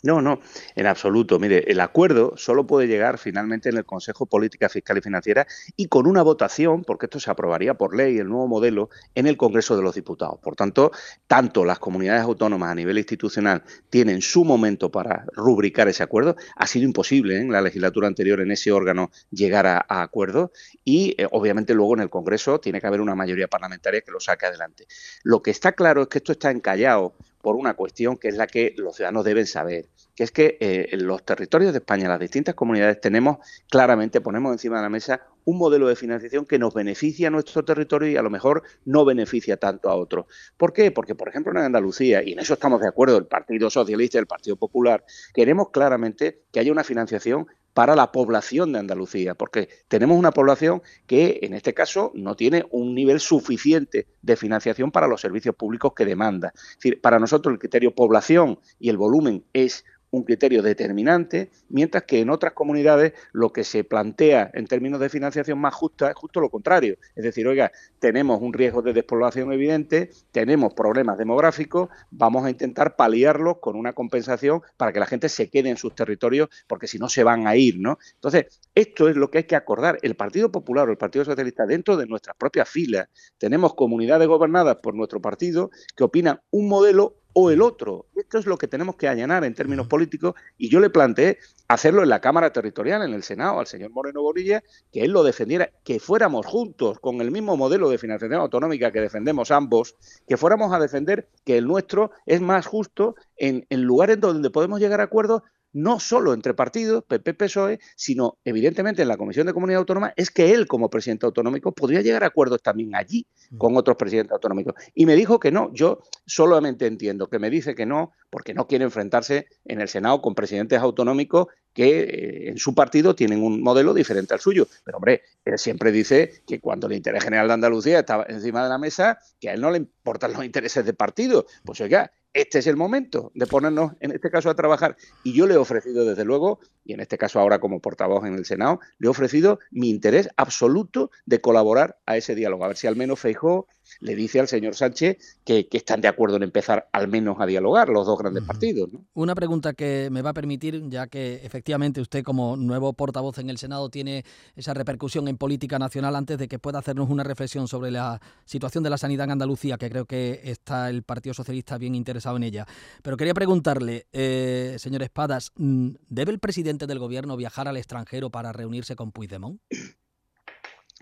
No, 0.02 0.20
no, 0.20 0.40
en 0.74 0.86
absoluto. 0.86 1.38
Mire, 1.38 1.64
el 1.70 1.80
acuerdo 1.80 2.34
solo 2.36 2.66
puede 2.66 2.86
llegar 2.86 3.16
finalmente 3.16 3.70
en 3.70 3.78
el 3.78 3.86
Consejo 3.86 4.26
Política 4.26 4.68
Fiscal 4.68 4.98
y 4.98 5.00
Financiera 5.00 5.46
y 5.74 5.88
con 5.88 6.06
una 6.06 6.22
votación, 6.22 6.84
porque 6.84 7.06
esto 7.06 7.18
se 7.18 7.30
aprobaría 7.30 7.74
por 7.74 7.96
ley, 7.96 8.18
el 8.18 8.28
nuevo 8.28 8.46
modelo, 8.46 8.90
en 9.14 9.26
el 9.26 9.38
Congreso 9.38 9.74
de 9.74 9.82
los 9.82 9.94
Diputados. 9.94 10.38
Por 10.40 10.54
tanto, 10.54 10.92
tanto 11.26 11.64
las 11.64 11.78
comunidades 11.78 12.22
autónomas 12.22 12.70
a 12.70 12.74
nivel 12.74 12.98
institucional 12.98 13.64
tienen 13.88 14.20
su 14.20 14.44
momento 14.44 14.90
para 14.90 15.24
rubricar 15.32 15.88
ese 15.88 16.02
acuerdo. 16.02 16.36
Ha 16.56 16.66
sido 16.66 16.84
imposible 16.84 17.38
¿eh? 17.38 17.40
en 17.40 17.50
la 17.50 17.62
legislatura 17.62 18.06
anterior 18.06 18.40
en 18.40 18.52
ese 18.52 18.72
órgano 18.72 19.10
llegar 19.30 19.66
a, 19.66 19.86
acuerdo 19.88 20.52
y, 20.84 21.14
eh, 21.18 21.26
obviamente, 21.30 21.74
luego 21.74 21.94
en 21.94 22.00
el 22.00 22.10
Congreso 22.10 22.60
tiene 22.60 22.80
que 22.80 22.86
haber 22.86 23.00
una 23.00 23.14
mayoría 23.14 23.48
parlamentaria 23.48 24.02
que 24.02 24.12
lo 24.12 24.20
saque 24.20 24.46
adelante. 24.46 24.86
Lo 25.24 25.42
que 25.42 25.50
está 25.50 25.72
claro 25.72 26.02
es 26.02 26.08
que 26.08 26.18
esto 26.18 26.32
está 26.32 26.50
encallado 26.50 27.14
por 27.46 27.54
una 27.54 27.74
cuestión 27.74 28.16
que 28.16 28.26
es 28.26 28.36
la 28.36 28.48
que 28.48 28.74
los 28.76 28.96
ciudadanos 28.96 29.24
deben 29.24 29.46
saber, 29.46 29.86
que 30.16 30.24
es 30.24 30.32
que 30.32 30.58
eh, 30.58 30.88
en 30.90 31.06
los 31.06 31.24
territorios 31.24 31.72
de 31.72 31.78
España, 31.78 32.08
las 32.08 32.18
distintas 32.18 32.56
comunidades, 32.56 33.00
tenemos 33.00 33.38
claramente, 33.70 34.20
ponemos 34.20 34.50
encima 34.50 34.78
de 34.78 34.82
la 34.82 34.88
mesa 34.88 35.20
un 35.44 35.56
modelo 35.56 35.86
de 35.86 35.94
financiación 35.94 36.44
que 36.44 36.58
nos 36.58 36.74
beneficia 36.74 37.28
a 37.28 37.30
nuestro 37.30 37.64
territorio 37.64 38.10
y 38.10 38.16
a 38.16 38.22
lo 38.22 38.30
mejor 38.30 38.64
no 38.84 39.04
beneficia 39.04 39.58
tanto 39.58 39.88
a 39.90 39.94
otros. 39.94 40.26
¿Por 40.56 40.72
qué? 40.72 40.90
Porque, 40.90 41.14
por 41.14 41.28
ejemplo, 41.28 41.52
en 41.52 41.58
Andalucía, 41.58 42.20
y 42.20 42.32
en 42.32 42.40
eso 42.40 42.54
estamos 42.54 42.80
de 42.80 42.88
acuerdo, 42.88 43.16
el 43.16 43.26
Partido 43.26 43.70
Socialista 43.70 44.18
y 44.18 44.22
el 44.22 44.26
Partido 44.26 44.56
Popular, 44.56 45.04
queremos 45.32 45.70
claramente 45.70 46.42
que 46.50 46.58
haya 46.58 46.72
una 46.72 46.82
financiación 46.82 47.46
para 47.76 47.94
la 47.94 48.10
población 48.10 48.72
de 48.72 48.78
Andalucía, 48.78 49.34
porque 49.34 49.68
tenemos 49.86 50.16
una 50.16 50.30
población 50.30 50.80
que 51.06 51.40
en 51.42 51.52
este 51.52 51.74
caso 51.74 52.10
no 52.14 52.34
tiene 52.34 52.64
un 52.70 52.94
nivel 52.94 53.20
suficiente 53.20 54.06
de 54.22 54.36
financiación 54.36 54.90
para 54.90 55.06
los 55.06 55.20
servicios 55.20 55.54
públicos 55.54 55.92
que 55.94 56.06
demanda. 56.06 56.54
Es 56.54 56.76
decir, 56.76 57.02
para 57.02 57.18
nosotros 57.18 57.52
el 57.52 57.58
criterio 57.58 57.94
población 57.94 58.58
y 58.78 58.88
el 58.88 58.96
volumen 58.96 59.44
es 59.52 59.84
un 60.10 60.22
criterio 60.22 60.62
determinante, 60.62 61.50
mientras 61.68 62.04
que 62.04 62.20
en 62.20 62.30
otras 62.30 62.52
comunidades 62.52 63.12
lo 63.32 63.52
que 63.52 63.64
se 63.64 63.84
plantea 63.84 64.50
en 64.54 64.66
términos 64.66 65.00
de 65.00 65.08
financiación 65.08 65.58
más 65.58 65.74
justa 65.74 66.10
es 66.10 66.14
justo 66.14 66.40
lo 66.40 66.50
contrario. 66.50 66.96
Es 67.14 67.24
decir, 67.24 67.46
oiga, 67.46 67.72
tenemos 67.98 68.40
un 68.40 68.52
riesgo 68.52 68.82
de 68.82 68.92
despoblación 68.92 69.52
evidente, 69.52 70.10
tenemos 70.32 70.74
problemas 70.74 71.18
demográficos, 71.18 71.88
vamos 72.10 72.44
a 72.44 72.50
intentar 72.50 72.96
paliarlos 72.96 73.58
con 73.58 73.76
una 73.76 73.92
compensación 73.92 74.62
para 74.76 74.92
que 74.92 75.00
la 75.00 75.06
gente 75.06 75.28
se 75.28 75.48
quede 75.50 75.70
en 75.70 75.76
sus 75.76 75.94
territorios, 75.94 76.48
porque 76.66 76.86
si 76.86 76.98
no 76.98 77.08
se 77.08 77.24
van 77.24 77.46
a 77.46 77.56
ir, 77.56 77.78
¿no? 77.78 77.98
Entonces, 78.14 78.60
esto 78.74 79.08
es 79.08 79.16
lo 79.16 79.30
que 79.30 79.38
hay 79.38 79.44
que 79.44 79.56
acordar. 79.56 79.98
El 80.02 80.14
Partido 80.16 80.50
Popular 80.50 80.88
o 80.88 80.90
el 80.90 80.98
Partido 80.98 81.24
Socialista, 81.24 81.66
dentro 81.66 81.96
de 81.96 82.06
nuestras 82.06 82.36
propias 82.36 82.68
filas, 82.68 83.08
tenemos 83.38 83.74
comunidades 83.74 84.28
gobernadas 84.28 84.76
por 84.76 84.94
nuestro 84.94 85.20
partido 85.20 85.70
que 85.96 86.04
opinan 86.04 86.40
un 86.50 86.68
modelo 86.68 87.16
o 87.38 87.50
el 87.50 87.60
otro. 87.60 88.06
Esto 88.14 88.38
es 88.38 88.46
lo 88.46 88.56
que 88.56 88.66
tenemos 88.66 88.96
que 88.96 89.08
allanar 89.08 89.44
en 89.44 89.54
términos 89.54 89.88
políticos 89.88 90.34
y 90.56 90.70
yo 90.70 90.80
le 90.80 90.88
planteé 90.88 91.36
hacerlo 91.68 92.02
en 92.02 92.08
la 92.08 92.22
Cámara 92.22 92.50
Territorial, 92.50 93.02
en 93.02 93.12
el 93.12 93.22
Senado, 93.22 93.60
al 93.60 93.66
señor 93.66 93.90
Moreno 93.90 94.22
Borilla, 94.22 94.64
que 94.90 95.02
él 95.02 95.10
lo 95.10 95.22
defendiera, 95.22 95.70
que 95.84 96.00
fuéramos 96.00 96.46
juntos 96.46 96.98
con 96.98 97.20
el 97.20 97.30
mismo 97.30 97.58
modelo 97.58 97.90
de 97.90 97.98
financiación 97.98 98.40
autonómica 98.40 98.90
que 98.90 99.02
defendemos 99.02 99.50
ambos, 99.50 99.96
que 100.26 100.38
fuéramos 100.38 100.72
a 100.72 100.78
defender 100.78 101.28
que 101.44 101.58
el 101.58 101.66
nuestro 101.66 102.10
es 102.24 102.40
más 102.40 102.64
justo 102.64 103.16
en, 103.36 103.66
en 103.68 103.82
lugares 103.82 104.18
donde 104.18 104.48
podemos 104.48 104.80
llegar 104.80 105.02
a 105.02 105.04
acuerdos 105.04 105.42
no 105.76 106.00
solo 106.00 106.32
entre 106.32 106.54
partidos, 106.54 107.04
PP, 107.04 107.34
PSOE, 107.34 107.80
sino 107.96 108.38
evidentemente 108.46 109.02
en 109.02 109.08
la 109.08 109.18
Comisión 109.18 109.46
de 109.46 109.52
Comunidad 109.52 109.80
Autónoma, 109.80 110.14
es 110.16 110.30
que 110.30 110.54
él 110.54 110.66
como 110.66 110.88
presidente 110.88 111.26
autonómico 111.26 111.72
podría 111.72 112.00
llegar 112.00 112.24
a 112.24 112.28
acuerdos 112.28 112.62
también 112.62 112.94
allí 112.94 113.26
mm. 113.50 113.58
con 113.58 113.76
otros 113.76 113.98
presidentes 113.98 114.32
autonómicos. 114.32 114.74
Y 114.94 115.04
me 115.04 115.14
dijo 115.14 115.38
que 115.38 115.52
no, 115.52 115.70
yo 115.74 116.00
solamente 116.24 116.86
entiendo 116.86 117.28
que 117.28 117.38
me 117.38 117.50
dice 117.50 117.74
que 117.74 117.84
no 117.84 118.12
porque 118.30 118.54
no 118.54 118.66
quiere 118.66 118.86
enfrentarse 118.86 119.48
en 119.66 119.82
el 119.82 119.88
Senado 119.88 120.22
con 120.22 120.34
presidentes 120.34 120.80
autonómicos 120.80 121.48
que 121.74 122.00
eh, 122.00 122.48
en 122.48 122.56
su 122.56 122.74
partido 122.74 123.14
tienen 123.14 123.42
un 123.42 123.62
modelo 123.62 123.92
diferente 123.92 124.32
al 124.32 124.40
suyo. 124.40 124.66
Pero 124.82 124.96
hombre, 124.96 125.22
él 125.44 125.58
siempre 125.58 125.92
dice 125.92 126.42
que 126.46 126.58
cuando 126.58 126.86
el 126.86 126.94
interés 126.94 127.22
general 127.22 127.48
de 127.48 127.54
Andalucía 127.54 127.98
está 127.98 128.24
encima 128.28 128.62
de 128.62 128.70
la 128.70 128.78
mesa, 128.78 129.18
que 129.38 129.50
a 129.50 129.52
él 129.52 129.60
no 129.60 129.70
le 129.70 129.76
importan 129.76 130.32
los 130.32 130.42
intereses 130.42 130.86
de 130.86 130.94
partido. 130.94 131.44
Pues 131.64 131.82
oiga, 131.82 132.12
este 132.36 132.58
es 132.58 132.66
el 132.66 132.76
momento 132.76 133.32
de 133.34 133.46
ponernos, 133.46 133.92
en 134.00 134.12
este 134.12 134.30
caso, 134.30 134.50
a 134.50 134.54
trabajar. 134.54 134.96
Y 135.24 135.32
yo 135.32 135.46
le 135.46 135.54
he 135.54 135.56
ofrecido, 135.56 136.04
desde 136.04 136.24
luego, 136.24 136.60
y 136.84 136.92
en 136.92 137.00
este 137.00 137.16
caso 137.16 137.40
ahora 137.40 137.60
como 137.60 137.80
portavoz 137.80 138.26
en 138.26 138.34
el 138.34 138.44
Senado, 138.44 138.78
le 138.98 139.06
he 139.06 139.10
ofrecido 139.10 139.58
mi 139.70 139.88
interés 139.88 140.28
absoluto 140.36 141.10
de 141.24 141.40
colaborar 141.40 141.98
a 142.04 142.18
ese 142.18 142.34
diálogo. 142.34 142.64
A 142.64 142.68
ver 142.68 142.76
si 142.76 142.86
al 142.86 142.94
menos 142.94 143.20
Feijó 143.20 143.68
le 144.00 144.14
dice 144.14 144.40
al 144.40 144.48
señor 144.48 144.74
Sánchez 144.74 145.38
que, 145.44 145.68
están 145.72 146.00
de 146.00 146.08
acuerdo 146.08 146.36
en 146.36 146.42
empezar 146.42 146.88
al 146.92 147.08
menos 147.08 147.36
a 147.38 147.46
dialogar 147.46 147.88
los 147.88 148.06
dos 148.06 148.18
grandes 148.18 148.44
partidos. 148.44 148.88
Una 149.14 149.34
pregunta 149.34 149.74
que 149.74 150.08
me 150.10 150.22
va 150.22 150.30
a 150.30 150.34
permitir, 150.34 150.82
ya 150.88 151.06
que 151.06 151.40
efectivamente 151.44 152.00
usted 152.00 152.24
como 152.24 152.56
nuevo 152.56 152.92
portavoz 152.94 153.38
en 153.38 153.50
el 153.50 153.58
Senado 153.58 153.90
tiene 153.90 154.24
esa 154.54 154.74
repercusión 154.74 155.28
en 155.28 155.36
política 155.36 155.78
nacional, 155.78 156.16
antes 156.16 156.38
de 156.38 156.48
que 156.48 156.58
pueda 156.58 156.78
hacernos 156.78 157.10
una 157.10 157.24
reflexión 157.24 157.68
sobre 157.68 157.90
la 157.90 158.20
situación 158.44 158.82
de 158.84 158.90
la 158.90 158.98
sanidad 158.98 159.24
en 159.24 159.32
Andalucía, 159.32 159.76
que 159.76 159.90
creo 159.90 160.06
que 160.06 160.40
está 160.44 160.88
el 160.88 161.02
Partido 161.02 161.34
Socialista 161.34 161.78
bien 161.78 161.94
interesado 161.94 162.36
en 162.36 162.42
ella. 162.42 162.66
Pero 163.02 163.16
quería 163.16 163.34
preguntarle, 163.34 164.06
eh, 164.12 164.76
señor 164.78 165.02
Espadas, 165.02 165.52
¿debe 165.56 166.32
el 166.32 166.38
presidente 166.38 166.86
del 166.86 166.98
gobierno 166.98 167.36
viajar 167.36 167.68
al 167.68 167.76
extranjero 167.76 168.30
para 168.30 168.52
reunirse 168.52 168.96
con 168.96 169.12
Puigdemont? 169.12 169.60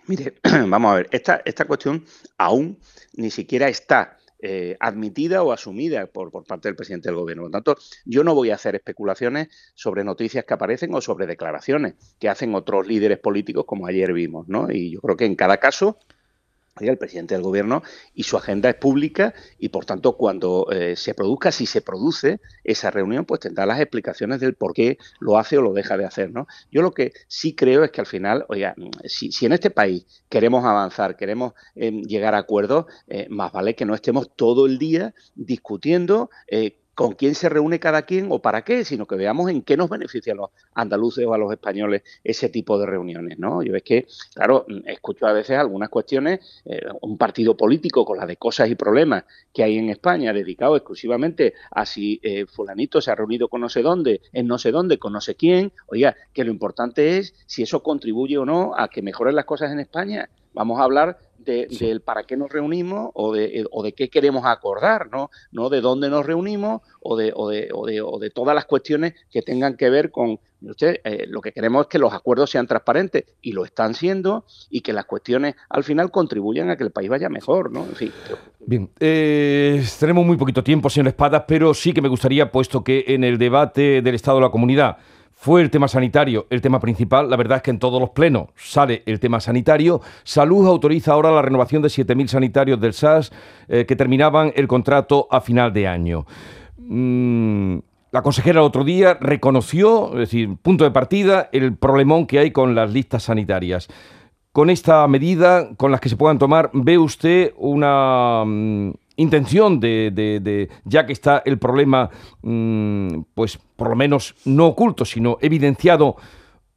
Mire, 0.07 0.35
vamos 0.69 0.93
a 0.93 0.95
ver, 0.97 1.09
esta, 1.13 1.43
esta 1.45 1.65
cuestión 1.65 2.05
aún 2.39 2.79
ni 3.15 3.31
siquiera 3.31 3.69
está 3.69 4.19
eh, 4.47 4.77
admitida 4.79 5.43
o 5.43 5.53
asumida 5.53 6.07
por, 6.07 6.31
parte 6.45 6.69
del 6.69 6.77
presidente 6.77 7.09
del 7.09 7.17
gobierno. 7.17 7.45
Por 7.45 7.51
lo 7.51 7.53
tanto, 7.53 7.79
yo 8.05 8.23
no 8.25 8.35
voy 8.35 8.51
a 8.51 8.57
hacer 8.57 8.75
especulaciones 8.75 9.49
sobre 9.75 10.05
noticias 10.05 10.45
que 10.45 10.53
aparecen 10.53 10.93
o 10.95 11.01
sobre 11.01 11.27
declaraciones 11.27 11.95
que 12.19 12.29
hacen 12.29 12.55
otros 12.55 12.87
líderes 12.87 13.19
políticos 13.19 13.65
como 13.67 13.87
ayer 13.87 14.13
vimos, 14.13 14.47
¿no? 14.47 14.71
Y 14.71 14.91
yo 14.91 15.01
creo 15.01 15.17
que 15.17 15.25
en 15.25 15.35
cada 15.35 15.57
caso 15.57 15.99
el 16.81 16.99
presidente 16.99 17.35
del 17.35 17.43
gobierno 17.43 17.83
y 18.15 18.25
su 18.25 18.37
agenda 18.37 18.69
es 18.69 18.75
pública 18.75 19.35
y 19.59 19.69
por 19.69 19.85
tanto 19.85 20.17
cuando 20.17 20.67
eh, 20.73 20.97
se 20.97 21.15
produzca, 21.15 21.53
si 21.53 21.67
se 21.67 21.81
produce 21.81 22.41
esa 22.65 22.91
reunión, 22.91 23.25
pues 23.25 23.41
tendrá 23.41 23.65
las 23.65 23.81
explicaciones 23.81 24.41
del 24.41 24.55
por 24.55 24.75
qué 24.75 24.99
lo 25.21 25.39
hace 25.39 25.59
o 25.59 25.63
lo 25.63 25.73
deja 25.73 25.97
de 25.97 26.05
hacer, 26.05 26.33
¿no? 26.33 26.47
Yo 26.71 26.83
lo 26.83 26.93
que 26.93 27.13
sí 27.29 27.55
creo 27.55 27.85
es 27.85 27.91
que 27.91 28.01
al 28.01 28.07
final, 28.07 28.45
oiga, 28.49 28.75
si, 29.05 29.31
en 29.47 29.53
este 29.53 29.71
país 29.71 30.05
queremos 30.29 30.65
avanzar, 30.65 31.17
queremos 31.17 31.53
em, 31.77 32.03
llegar 32.03 32.35
a 32.35 32.39
acuerdos, 32.39 32.87
eh, 33.07 33.29
más 33.31 33.53
vale 33.53 33.75
que 33.75 33.85
no 33.85 33.95
estemos 33.95 34.35
todo 34.35 34.67
el 34.67 34.79
día 34.79 35.15
discutiendo 35.35 36.31
eh, 36.49 36.79
con 36.95 37.13
quién 37.13 37.35
se 37.35 37.49
reúne 37.49 37.79
cada 37.79 38.03
quien 38.03 38.29
o 38.31 38.41
para 38.41 38.63
qué, 38.63 38.85
sino 38.85 39.07
que 39.07 39.17
veamos 39.17 39.51
en 39.51 39.63
qué 39.63 39.77
nos 39.77 39.89
beneficia 39.89 40.33
a 40.33 40.37
los 40.37 40.51
andaluces 40.75 41.27
o 41.27 41.35
a 41.35 41.39
los 41.39 41.51
españoles 41.53 42.03
ese 42.23 42.49
tipo 42.49 42.79
de 42.79 42.87
reuniones, 42.87 43.39
¿no? 43.39 43.63
Yo 43.63 43.75
es 43.75 43.83
que, 43.83 44.07
claro, 44.35 44.67
escucho 44.87 45.27
a 45.27 45.33
veces 45.33 45.59
algunas 45.59 45.89
cuestiones, 45.89 46.63
eh, 46.65 46.81
un 47.03 47.19
partido 47.19 47.57
político 47.57 48.05
con 48.05 48.19
las 48.19 48.29
de 48.29 48.37
cosas 48.37 48.71
y 48.71 48.75
problemas 48.75 49.25
que 49.53 49.63
hay 49.63 49.79
en 49.79 49.91
España, 49.91 50.33
dedicado 50.33 50.77
exclusivamente 50.77 51.55
a 51.71 51.87
si 51.87 52.21
eh, 52.23 52.47
fulanito 52.47 53.01
se 53.01 53.11
ha 53.11 53.15
reunido 53.15 53.49
con 53.49 53.61
no 53.61 53.69
sé 53.69 53.83
dónde, 53.83 54.21
en 54.33 54.47
no 54.47 54.59
sé 54.59 54.71
dónde, 54.71 54.99
con 54.99 55.13
no 55.13 55.21
sé 55.21 55.35
quién, 55.35 55.73
oiga, 55.87 56.17
que 56.33 56.45
lo 56.45 56.51
importante 56.51 57.19
es 57.19 57.35
si 57.47 57.63
eso 57.63 57.83
contribuye 57.83 58.39
o 58.39 58.45
no 58.45 58.73
a 58.77 58.89
que 58.89 59.03
mejoren 59.03 59.35
las 59.35 59.45
cosas 59.45 59.73
en 59.73 59.81
España. 59.81 60.29
Vamos 60.53 60.79
a 60.79 60.85
hablar 60.85 61.19
del 61.45 62.01
para 62.01 62.25
qué 62.25 62.37
nos 62.37 62.51
reunimos 62.51 63.11
o 63.15 63.33
de, 63.33 63.61
eh, 63.61 63.65
o 63.71 63.83
de 63.83 63.93
qué 63.93 64.09
queremos 64.09 64.45
acordar, 64.47 65.11
¿no? 65.11 65.31
No 65.53 65.69
de 65.69 65.81
dónde 65.81 66.09
nos 66.09 66.25
reunimos 66.27 66.83
o 67.01 67.17
de, 67.17 67.33
o 67.35 67.49
de, 67.49 67.69
o 67.73 67.87
de, 67.87 68.01
o 68.01 68.19
de 68.19 68.31
todas 68.31 68.55
las 68.55 68.65
cuestiones 68.65 69.15
que 69.31 69.43
tengan 69.43 69.77
que 69.77 69.91
ver 69.91 70.11
con, 70.11 70.39
usted, 70.71 71.01
eh, 71.05 71.27
lo 71.29 71.41
que 71.41 71.53
queremos 71.53 71.83
es 71.83 71.89
que 71.89 71.99
los 71.99 72.13
acuerdos 72.13 72.51
sean 72.51 72.67
transparentes 72.67 73.25
y 73.43 73.53
lo 73.53 73.65
están 73.65 73.95
siendo 73.95 74.45
y 74.71 74.81
que 74.81 74.93
las 74.93 75.05
cuestiones 75.05 75.55
al 75.69 75.85
final 75.85 76.11
contribuyan 76.11 76.71
a 76.71 76.77
que 76.77 76.85
el 76.85 76.91
país 76.91 77.09
vaya 77.09 77.29
mejor, 77.29 77.71
¿no? 77.71 77.85
En 77.85 77.95
fin. 77.95 78.13
Bien, 78.67 78.91
eh, 78.99 79.85
tenemos 79.99 80.25
muy 80.25 80.37
poquito 80.37 80.63
tiempo, 80.63 80.89
señor 80.89 81.09
Espadas, 81.09 81.45
pero 81.47 81.75
sí 81.75 81.93
que 81.93 82.01
me 82.01 82.09
gustaría, 82.09 82.51
puesto 82.51 82.83
que 82.83 83.05
en 83.09 83.25
el 83.25 83.39
debate 83.39 84.03
del 84.03 84.15
Estado 84.15 84.39
de 84.39 84.43
la 84.45 84.51
Comunidad 84.51 84.97
fue 85.45 85.61
el 85.61 85.69
tema 85.69 85.89
sanitario 85.89 86.47
el 86.49 86.63
tema 86.63 86.81
principal. 86.81 87.29
La 87.29 87.37
verdad 87.37 87.57
es 87.57 87.63
que 87.63 87.71
en 87.71 87.79
todos 87.79 88.01
los 88.01 88.09
plenos 88.09 88.49
sale 88.57 89.03
el 89.05 89.21
tema 89.21 89.41
sanitario. 89.41 90.01
Salud 90.23 90.67
autoriza 90.67 91.13
ahora 91.13 91.33
la 91.33 91.43
renovación 91.43 91.83
de 91.83 91.89
7.000 91.89 92.29
sanitarios 92.29 92.81
del 92.81 92.95
SAS 92.95 93.31
eh, 93.69 93.85
que 93.85 93.95
terminaban 93.95 94.55
el 94.57 94.67
contrato 94.67 95.29
a 95.31 95.43
final 95.43 95.75
de 95.75 95.87
año. 95.87 96.25
Mm, 96.79 97.77
la 98.11 98.23
consejera 98.23 98.63
otro 98.63 98.85
día 98.85 99.19
reconoció, 99.21 100.13
es 100.15 100.21
decir, 100.21 100.57
punto 100.63 100.85
de 100.85 100.93
partida, 100.93 101.51
el 101.53 101.77
problemón 101.77 102.27
que 102.27 102.39
hay 102.39 102.51
con 102.51 102.75
las 102.75 102.91
listas 102.91 103.25
sanitarias. 103.25 103.89
Con 104.51 104.71
esta 104.71 105.07
medida, 105.09 105.75
con 105.77 105.91
las 105.91 106.01
que 106.01 106.09
se 106.09 106.17
puedan 106.17 106.39
tomar, 106.39 106.71
¿ve 106.73 106.97
usted 106.97 107.53
una 107.59 108.45
mm, 108.47 108.93
intención 109.17 109.81
de, 109.81 110.69
ya 110.85 111.07
que 111.07 111.13
está 111.13 111.43
el 111.45 111.59
problema, 111.59 112.11
mm, 112.43 113.23
pues 113.35 113.59
por 113.77 113.91
lo 113.91 113.97
menos 113.97 114.35
no 114.45 114.67
oculto, 114.67 115.05
sino 115.05 115.39
evidenciado, 115.41 116.17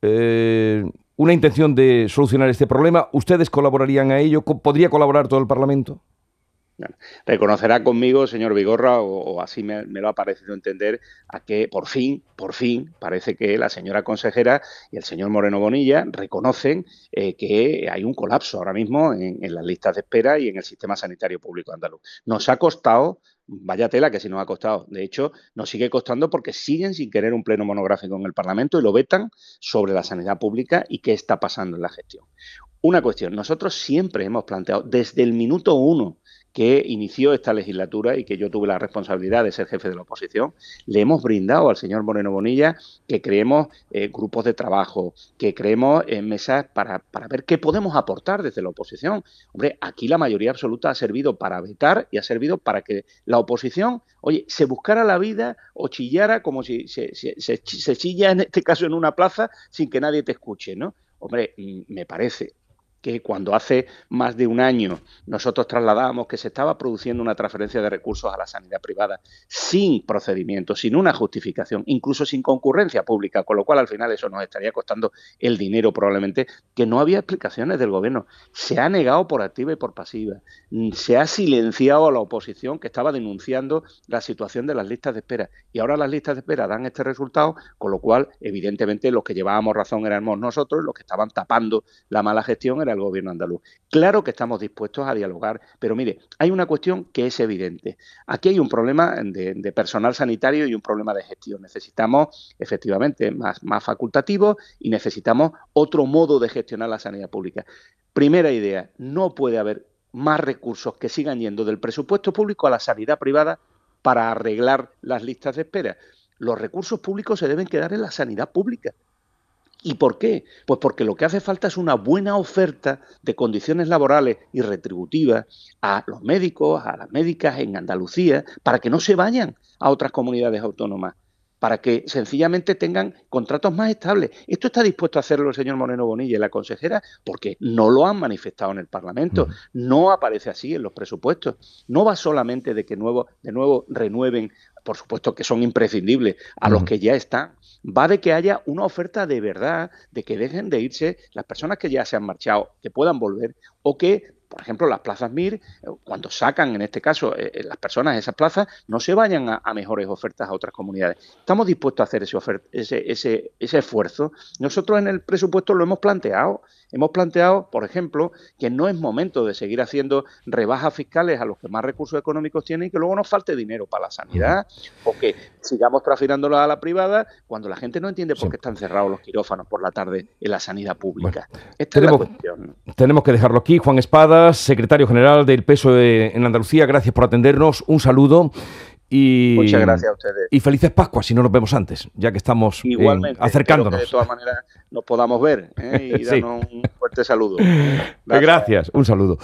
eh, 0.02 0.84
una 1.16 1.34
intención 1.34 1.74
de 1.74 2.08
solucionar 2.10 2.50
este 2.50 2.68
problema, 2.68 3.10
¿ustedes 3.12 3.50
colaborarían 3.50 4.12
a 4.12 4.20
ello? 4.20 4.42
¿Podría 4.42 4.90
colaborar 4.90 5.28
todo 5.28 5.40
el 5.40 5.48
Parlamento? 5.48 6.02
Reconocerá 7.26 7.84
conmigo, 7.84 8.28
señor 8.28 8.54
Vigorra, 8.54 9.02
o, 9.02 9.42
así 9.42 9.64
me, 9.64 9.84
lo 9.86 10.10
ha 10.10 10.14
parecido 10.14 10.54
entender, 10.54 11.02
a 11.28 11.40
que 11.40 11.68
por 11.68 11.88
fin, 11.88 12.24
por 12.36 12.54
fin, 12.54 12.94
parece 13.00 13.36
que 13.36 13.58
la 13.58 13.70
señora 13.70 14.04
consejera 14.04 14.62
y 14.92 14.98
el 14.98 15.04
señor 15.04 15.30
Moreno 15.30 15.60
Bonilla 15.60 16.06
reconocen 16.08 16.86
eh, 17.12 17.36
que 17.36 17.88
hay 17.92 18.04
un 18.04 18.14
colapso 18.14 18.58
ahora 18.58 18.74
mismo 18.74 19.14
en, 19.14 19.38
las 19.54 19.66
listas 19.66 19.96
de 19.96 20.02
espera 20.02 20.40
y 20.40 20.50
en 20.50 20.58
el 20.58 20.64
sistema 20.64 20.96
sanitario 20.96 21.40
público 21.40 21.74
andaluz. 21.74 22.02
Nos 22.26 22.50
ha 22.50 22.58
costado 22.58 23.22
Vaya 23.50 23.88
tela 23.88 24.12
que 24.12 24.20
si 24.20 24.28
nos 24.28 24.42
ha 24.42 24.46
costado. 24.46 24.86
De 24.90 25.04
hecho, 25.04 25.32
nos 25.56 25.70
sigue 25.70 25.90
costando 25.90 26.30
porque 26.30 26.52
siguen 26.52 26.94
sin 26.94 27.10
querer 27.10 27.34
un 27.34 27.46
pleno 27.46 27.64
monográfico 27.64 28.18
en 28.18 28.26
el 28.26 28.34
Parlamento 28.34 28.78
y 28.78 28.82
lo 28.82 28.92
vetan 28.92 29.32
sobre 29.62 29.94
la 29.94 30.04
sanidad 30.04 30.38
pública 30.38 30.84
y 30.90 31.00
qué 31.00 31.14
está 31.14 31.40
pasando 31.40 31.78
en 31.78 31.82
la 31.82 31.88
gestión. 31.88 32.26
Una 32.82 33.02
cuestión, 33.02 33.34
nosotros 33.34 33.74
siempre 33.74 34.26
hemos 34.26 34.44
planteado 34.44 34.84
desde 34.84 35.24
el 35.24 35.34
minuto 35.34 35.76
uno 35.76 36.18
que 36.58 36.82
inició 36.88 37.36
esta 37.36 37.54
legislatura 37.54 38.18
y 38.18 38.24
que 38.24 38.36
yo 38.36 38.50
tuve 38.50 38.66
la 38.66 38.80
responsabilidad 38.80 39.44
de 39.44 39.52
ser 39.52 39.68
jefe 39.68 39.90
de 39.90 39.96
la 39.96 40.02
oposición, 40.02 40.56
le 40.88 41.02
hemos 41.02 41.22
brindado 41.22 41.70
al 41.70 41.78
señor 41.78 42.02
Moreno 42.02 42.32
Bonilla 42.32 42.78
que 43.08 43.22
creemos 43.22 43.68
eh, 43.92 44.08
grupos 44.12 44.44
de 44.44 44.56
trabajo, 44.56 45.14
que 45.38 45.54
creemos 45.54 46.04
mesas 46.24 46.66
para, 46.74 46.98
para 46.98 47.28
ver 47.28 47.44
qué 47.44 47.60
podemos 47.60 47.96
aportar 47.96 48.42
desde 48.42 48.64
la 48.64 48.70
oposición. 48.70 49.24
Hombre, 49.54 49.78
aquí 49.82 50.08
la 50.08 50.18
mayoría 50.18 50.50
absoluta 50.50 50.90
ha 50.90 50.96
servido 50.96 51.38
para 51.38 51.62
vetar 51.62 52.08
y 52.10 52.18
ha 52.18 52.24
servido 52.24 52.58
para 52.58 52.82
que 52.82 53.06
la 53.26 53.38
oposición, 53.38 54.02
oye, 54.22 54.44
se 54.48 54.66
buscara 54.66 55.04
la 55.04 55.20
vida 55.20 55.58
o 55.76 55.90
chillara 55.90 56.42
como 56.42 56.64
si 56.64 56.88
se, 56.88 57.12
se 57.14 57.96
chilla 57.96 58.32
en 58.32 58.40
este 58.40 58.64
caso 58.64 58.88
en 58.88 58.96
una 58.96 59.12
plaza 59.12 59.52
sin 59.70 59.92
que 59.92 60.02
nadie 60.02 60.24
te 60.24 60.32
escuche, 60.32 60.76
¿no? 60.76 60.96
Hombre, 61.20 61.54
mm, 61.56 61.82
me 61.90 62.08
parece 62.08 62.56
que 63.08 63.22
cuando 63.22 63.56
hace 63.56 63.88
más 64.10 64.36
de 64.36 64.48
un 64.48 64.60
año 64.60 65.00
nosotros 65.26 65.66
trasladábamos 65.66 66.28
que 66.28 66.36
se 66.36 66.50
estaba 66.50 66.78
produciendo 66.78 67.24
una 67.24 67.36
transferencia 67.36 67.82
de 67.82 67.90
recursos 67.90 68.34
a 68.34 68.38
la 68.38 68.46
sanidad 68.46 68.82
privada 68.82 69.22
sin 69.48 70.06
procedimiento, 70.06 70.76
sin 70.76 70.94
una 70.94 71.14
justificación, 71.14 71.84
incluso 71.86 72.26
sin 72.26 72.42
concurrencia 72.42 73.04
pública, 73.04 73.44
con 73.44 73.56
lo 73.56 73.64
cual 73.64 73.80
al 73.80 73.88
final 73.88 74.12
eso 74.12 74.28
nos 74.28 74.44
estaría 74.44 74.74
costando 74.74 75.14
el 75.40 75.58
dinero 75.58 75.94
probablemente, 75.94 76.48
que 76.76 76.86
no 76.86 77.00
había 77.00 77.20
explicaciones 77.20 77.80
del 77.80 77.92
gobierno. 77.92 78.28
Se 78.52 78.78
ha 78.78 78.90
negado 78.90 79.26
por 79.26 79.42
activa 79.42 79.72
y 79.72 79.78
por 79.78 79.94
pasiva. 79.94 80.42
Se 80.92 81.16
ha 81.16 81.28
silenciado 81.28 82.08
a 82.08 82.12
la 82.12 82.20
oposición 82.20 82.78
que 82.78 82.88
estaba 82.88 83.14
denunciando 83.14 83.84
la 84.08 84.20
situación 84.20 84.68
de 84.68 84.76
las 84.76 84.86
listas 84.86 85.14
de 85.14 85.20
espera. 85.20 85.50
Y 85.72 85.80
ahora 85.80 85.96
las 85.96 86.10
listas 86.10 86.36
de 86.36 86.40
espera 86.42 86.68
dan 86.68 86.86
este 86.86 87.04
resultado, 87.04 87.56
con 87.78 87.92
lo 87.92 88.00
cual 88.00 88.28
evidentemente 88.42 89.12
los 89.12 89.24
que 89.24 89.34
llevábamos 89.34 89.76
razón 89.76 90.06
éramos 90.06 90.38
nosotros, 90.38 90.84
los 90.84 90.94
que 90.94 91.04
estaban 91.04 91.30
tapando 91.30 91.86
la 92.10 92.22
mala 92.22 92.44
gestión 92.44 92.82
al 92.98 93.06
gobierno 93.06 93.32
andaluz. 93.32 93.62
Claro 93.90 94.24
que 94.24 94.32
estamos 94.32 94.60
dispuestos 94.60 95.08
a 95.08 95.14
dialogar, 95.14 95.62
pero 95.80 95.96
mire, 95.96 96.20
hay 96.40 96.52
una 96.52 96.66
cuestión 96.66 97.06
que 97.06 97.28
es 97.28 97.40
evidente. 97.40 97.98
Aquí 98.26 98.50
hay 98.50 98.60
un 98.60 98.70
problema 98.70 99.16
de, 99.24 99.72
personal 99.72 100.14
sanitario 100.16 100.68
y 100.68 100.74
un 100.74 100.82
problema 100.82 101.14
de 101.14 101.24
gestión. 101.24 101.62
Necesitamos, 101.62 102.56
efectivamente, 102.60 103.32
más, 103.32 103.64
más 103.64 103.84
facultativos 103.84 104.58
y 104.80 104.90
necesitamos 104.90 105.52
otro 105.74 106.06
modo 106.06 106.40
de 106.40 106.50
gestionar 106.50 106.90
la 106.90 107.00
sanidad 107.00 107.30
pública. 107.30 107.66
Primera 108.14 108.52
idea, 108.52 108.90
no 108.98 109.36
puede 109.36 109.58
haber 109.58 109.86
más 110.12 110.40
recursos 110.40 110.96
que 110.96 111.10
sigan 111.10 111.40
yendo 111.40 111.64
del 111.66 111.80
presupuesto 111.80 112.34
público 112.34 112.68
a 112.68 112.72
la 112.72 112.80
sanidad 112.80 113.20
privada 113.20 113.60
para 114.02 114.32
arreglar 114.32 114.92
las 115.02 115.22
listas 115.24 115.56
de 115.56 115.64
espera. 115.64 115.98
Los 116.40 116.60
recursos 116.60 117.00
públicos 117.00 117.40
se 117.40 117.48
deben 117.48 117.68
quedar 117.68 117.94
en 117.94 118.02
la 118.02 118.12
sanidad 118.12 118.52
pública. 118.52 118.94
¿Y 119.88 119.94
por 119.94 120.18
qué? 120.18 120.44
Pues 120.66 120.82
porque 120.82 121.06
lo 121.06 121.16
que 121.16 121.24
hace 121.24 121.40
falta 121.40 121.70
es 121.70 121.78
una 121.78 121.94
buena 121.94 122.36
oferta 122.36 123.00
de 123.22 123.36
condiciones 123.36 123.88
laborales 123.88 124.36
y 124.52 124.60
retributivas 124.60 125.46
a 125.82 126.04
los 126.08 126.22
médicos, 126.24 126.86
a 126.86 126.98
las 126.98 127.10
médicas 127.10 127.58
en 127.60 127.78
Andalucía, 127.78 128.44
para 128.64 128.80
que 128.80 128.90
no 128.90 129.00
se 129.00 129.16
vayan 129.16 129.56
a 129.80 129.90
otras 129.90 130.12
comunidades 130.12 130.62
autónomas, 130.62 131.16
para 131.60 131.78
que 131.80 132.04
sencillamente 132.06 132.76
tengan 132.76 133.14
contratos 133.30 133.74
más 133.74 133.90
estables. 133.90 134.32
Esto 134.46 134.68
está 134.68 134.84
dispuesto 134.84 135.20
a 135.20 135.22
hacerlo 135.22 135.48
el 135.48 135.56
señor 135.56 135.78
Moreno 135.78 136.06
Bonilla 136.06 136.36
y 136.36 136.40
la 136.40 136.50
consejera 136.50 137.02
porque 137.24 137.56
no 137.62 137.90
lo 137.90 138.06
han 138.06 138.20
manifestado 138.20 138.74
en 138.74 138.80
el 138.80 138.88
Parlamento, 138.88 139.48
no 139.72 140.12
aparece 140.12 140.50
así 140.50 140.76
en 140.76 140.84
los 140.84 140.92
presupuestos. 140.92 141.86
No 141.88 142.04
va 142.04 142.18
solamente 142.18 142.74
de 142.74 142.86
que 142.86 142.98
nuevo, 142.98 143.28
de 143.42 143.54
nuevo 143.54 143.86
renueven 143.88 144.52
por 144.88 144.96
supuesto 144.96 145.36
que 145.36 145.44
son 145.44 145.64
imprescindibles, 145.64 146.38
a 146.62 146.70
los 146.70 146.86
que 146.86 146.98
ya 146.98 147.14
están. 147.14 147.52
Va 147.86 148.08
de 148.08 148.22
que 148.22 148.32
haya 148.32 148.62
una 148.66 148.86
oferta 148.86 149.28
de 149.28 149.42
verdad, 149.42 149.92
de 150.12 150.24
que 150.24 150.38
dejen 150.38 150.70
de 150.70 150.80
irse 150.80 151.18
las 151.34 151.44
personas 151.44 151.78
que 151.78 151.90
ya 151.90 152.06
se 152.06 152.16
han 152.16 152.24
marchado, 152.24 152.72
que 152.82 152.90
puedan 152.90 153.20
volver, 153.20 153.58
o 153.82 153.98
que, 153.98 154.37
por 154.48 154.62
ejemplo, 154.62 154.88
las 154.88 155.00
plazas 155.00 155.32
MIR, 155.32 155.56
eh, 155.56 155.60
cuando 156.04 156.30
sacan, 156.30 156.74
en 156.76 156.82
este 156.82 157.02
caso, 157.02 157.36
eh, 157.36 157.52
eh, 157.54 157.64
las 157.64 157.78
personas 157.78 158.14
de 158.14 158.20
esas 158.20 158.36
plazas, 158.36 158.68
no 158.88 159.00
se 159.00 159.14
vayan 159.14 159.50
a, 159.50 159.74
mejores 159.74 160.08
ofertas 160.08 160.50
a 160.50 160.54
otras 160.54 160.74
comunidades. 160.74 161.18
Estamos 161.40 161.68
dispuestos 161.68 162.02
a 162.02 162.04
hacer 162.06 162.24
ese, 162.24 162.38
ese, 162.72 163.12
ese, 163.12 163.52
ese 163.60 163.78
esfuerzo. 163.78 164.32
Nosotros 164.60 164.98
en 165.00 165.08
el 165.08 165.22
presupuesto 165.22 165.74
lo 165.74 165.84
hemos 165.84 166.00
planteado. 166.00 166.62
Hemos 166.92 167.10
planteado, 167.10 167.70
por 167.70 167.84
ejemplo, 167.84 168.32
que 168.58 168.70
no 168.70 168.88
es 168.88 168.96
momento 168.96 169.46
de 169.46 169.54
seguir 169.54 169.82
haciendo 169.82 170.24
rebajas 170.46 170.94
fiscales 170.94 171.42
a 171.42 171.46
los 171.46 171.58
que 171.58 171.68
más 171.68 171.84
recursos 171.84 172.18
económicos 172.18 172.64
tienen 172.64 172.88
y 172.88 172.92
que 172.92 172.98
luego 172.98 173.14
nos 173.14 173.28
falte 173.28 173.58
dinero 173.58 173.88
para 173.88 174.06
la 174.06 174.12
sanidad 174.12 174.66
o 175.04 175.12
que 175.12 175.36
sigamos 175.60 176.02
transfiriéndolo 176.02 176.58
a 176.58 176.66
la 176.66 176.80
privada 176.80 177.28
cuando 177.46 177.68
la 177.68 177.76
gente 177.76 178.00
no 178.00 178.08
entiende 178.08 178.36
por 178.36 178.50
qué 178.50 178.56
están 178.56 178.78
cerrados 178.78 179.12
los 179.12 179.20
quirófanos 179.20 179.68
por 179.68 179.82
la 179.82 179.92
tarde 179.92 180.28
en 180.40 180.52
la 180.52 180.62
sanidad 180.62 180.96
pública. 180.96 181.50
Esta 181.78 182.00
tenemos, 182.00 182.22
es 182.22 182.30
la 182.30 182.38
cuestión. 182.38 182.76
Tenemos 182.96 183.24
que 183.24 183.32
dejarlo 183.34 183.60
aquí. 183.60 183.80
Juan 183.80 184.00
Secretario 184.54 185.08
general 185.08 185.46
del 185.46 185.64
PSOE 185.64 186.36
en 186.36 186.46
Andalucía, 186.46 186.86
gracias 186.86 187.14
por 187.14 187.24
atendernos. 187.24 187.84
Un 187.88 188.00
saludo 188.00 188.52
y, 189.10 189.54
Muchas 189.56 189.80
gracias 189.80 190.10
a 190.10 190.14
ustedes. 190.14 190.48
Y 190.52 190.60
felices 190.60 190.92
Pascuas, 190.92 191.26
si 191.26 191.34
no 191.34 191.42
nos 191.42 191.52
vemos 191.52 191.74
antes, 191.74 192.10
ya 192.16 192.32
que 192.32 192.38
estamos 192.38 192.84
Igualmente, 192.84 193.40
acercándonos. 193.42 194.00
Que 194.00 194.06
de 194.06 194.12
todas 194.12 194.28
maneras 194.28 194.66
nos 194.92 195.04
podamos 195.06 195.42
ver 195.42 195.72
¿eh? 195.78 196.18
y 196.20 196.24
darnos 196.26 196.66
un 196.72 196.84
fuerte 197.00 197.24
saludo. 197.24 197.58
Gracias, 198.26 198.92
un 198.94 199.06
saludo. 199.06 199.38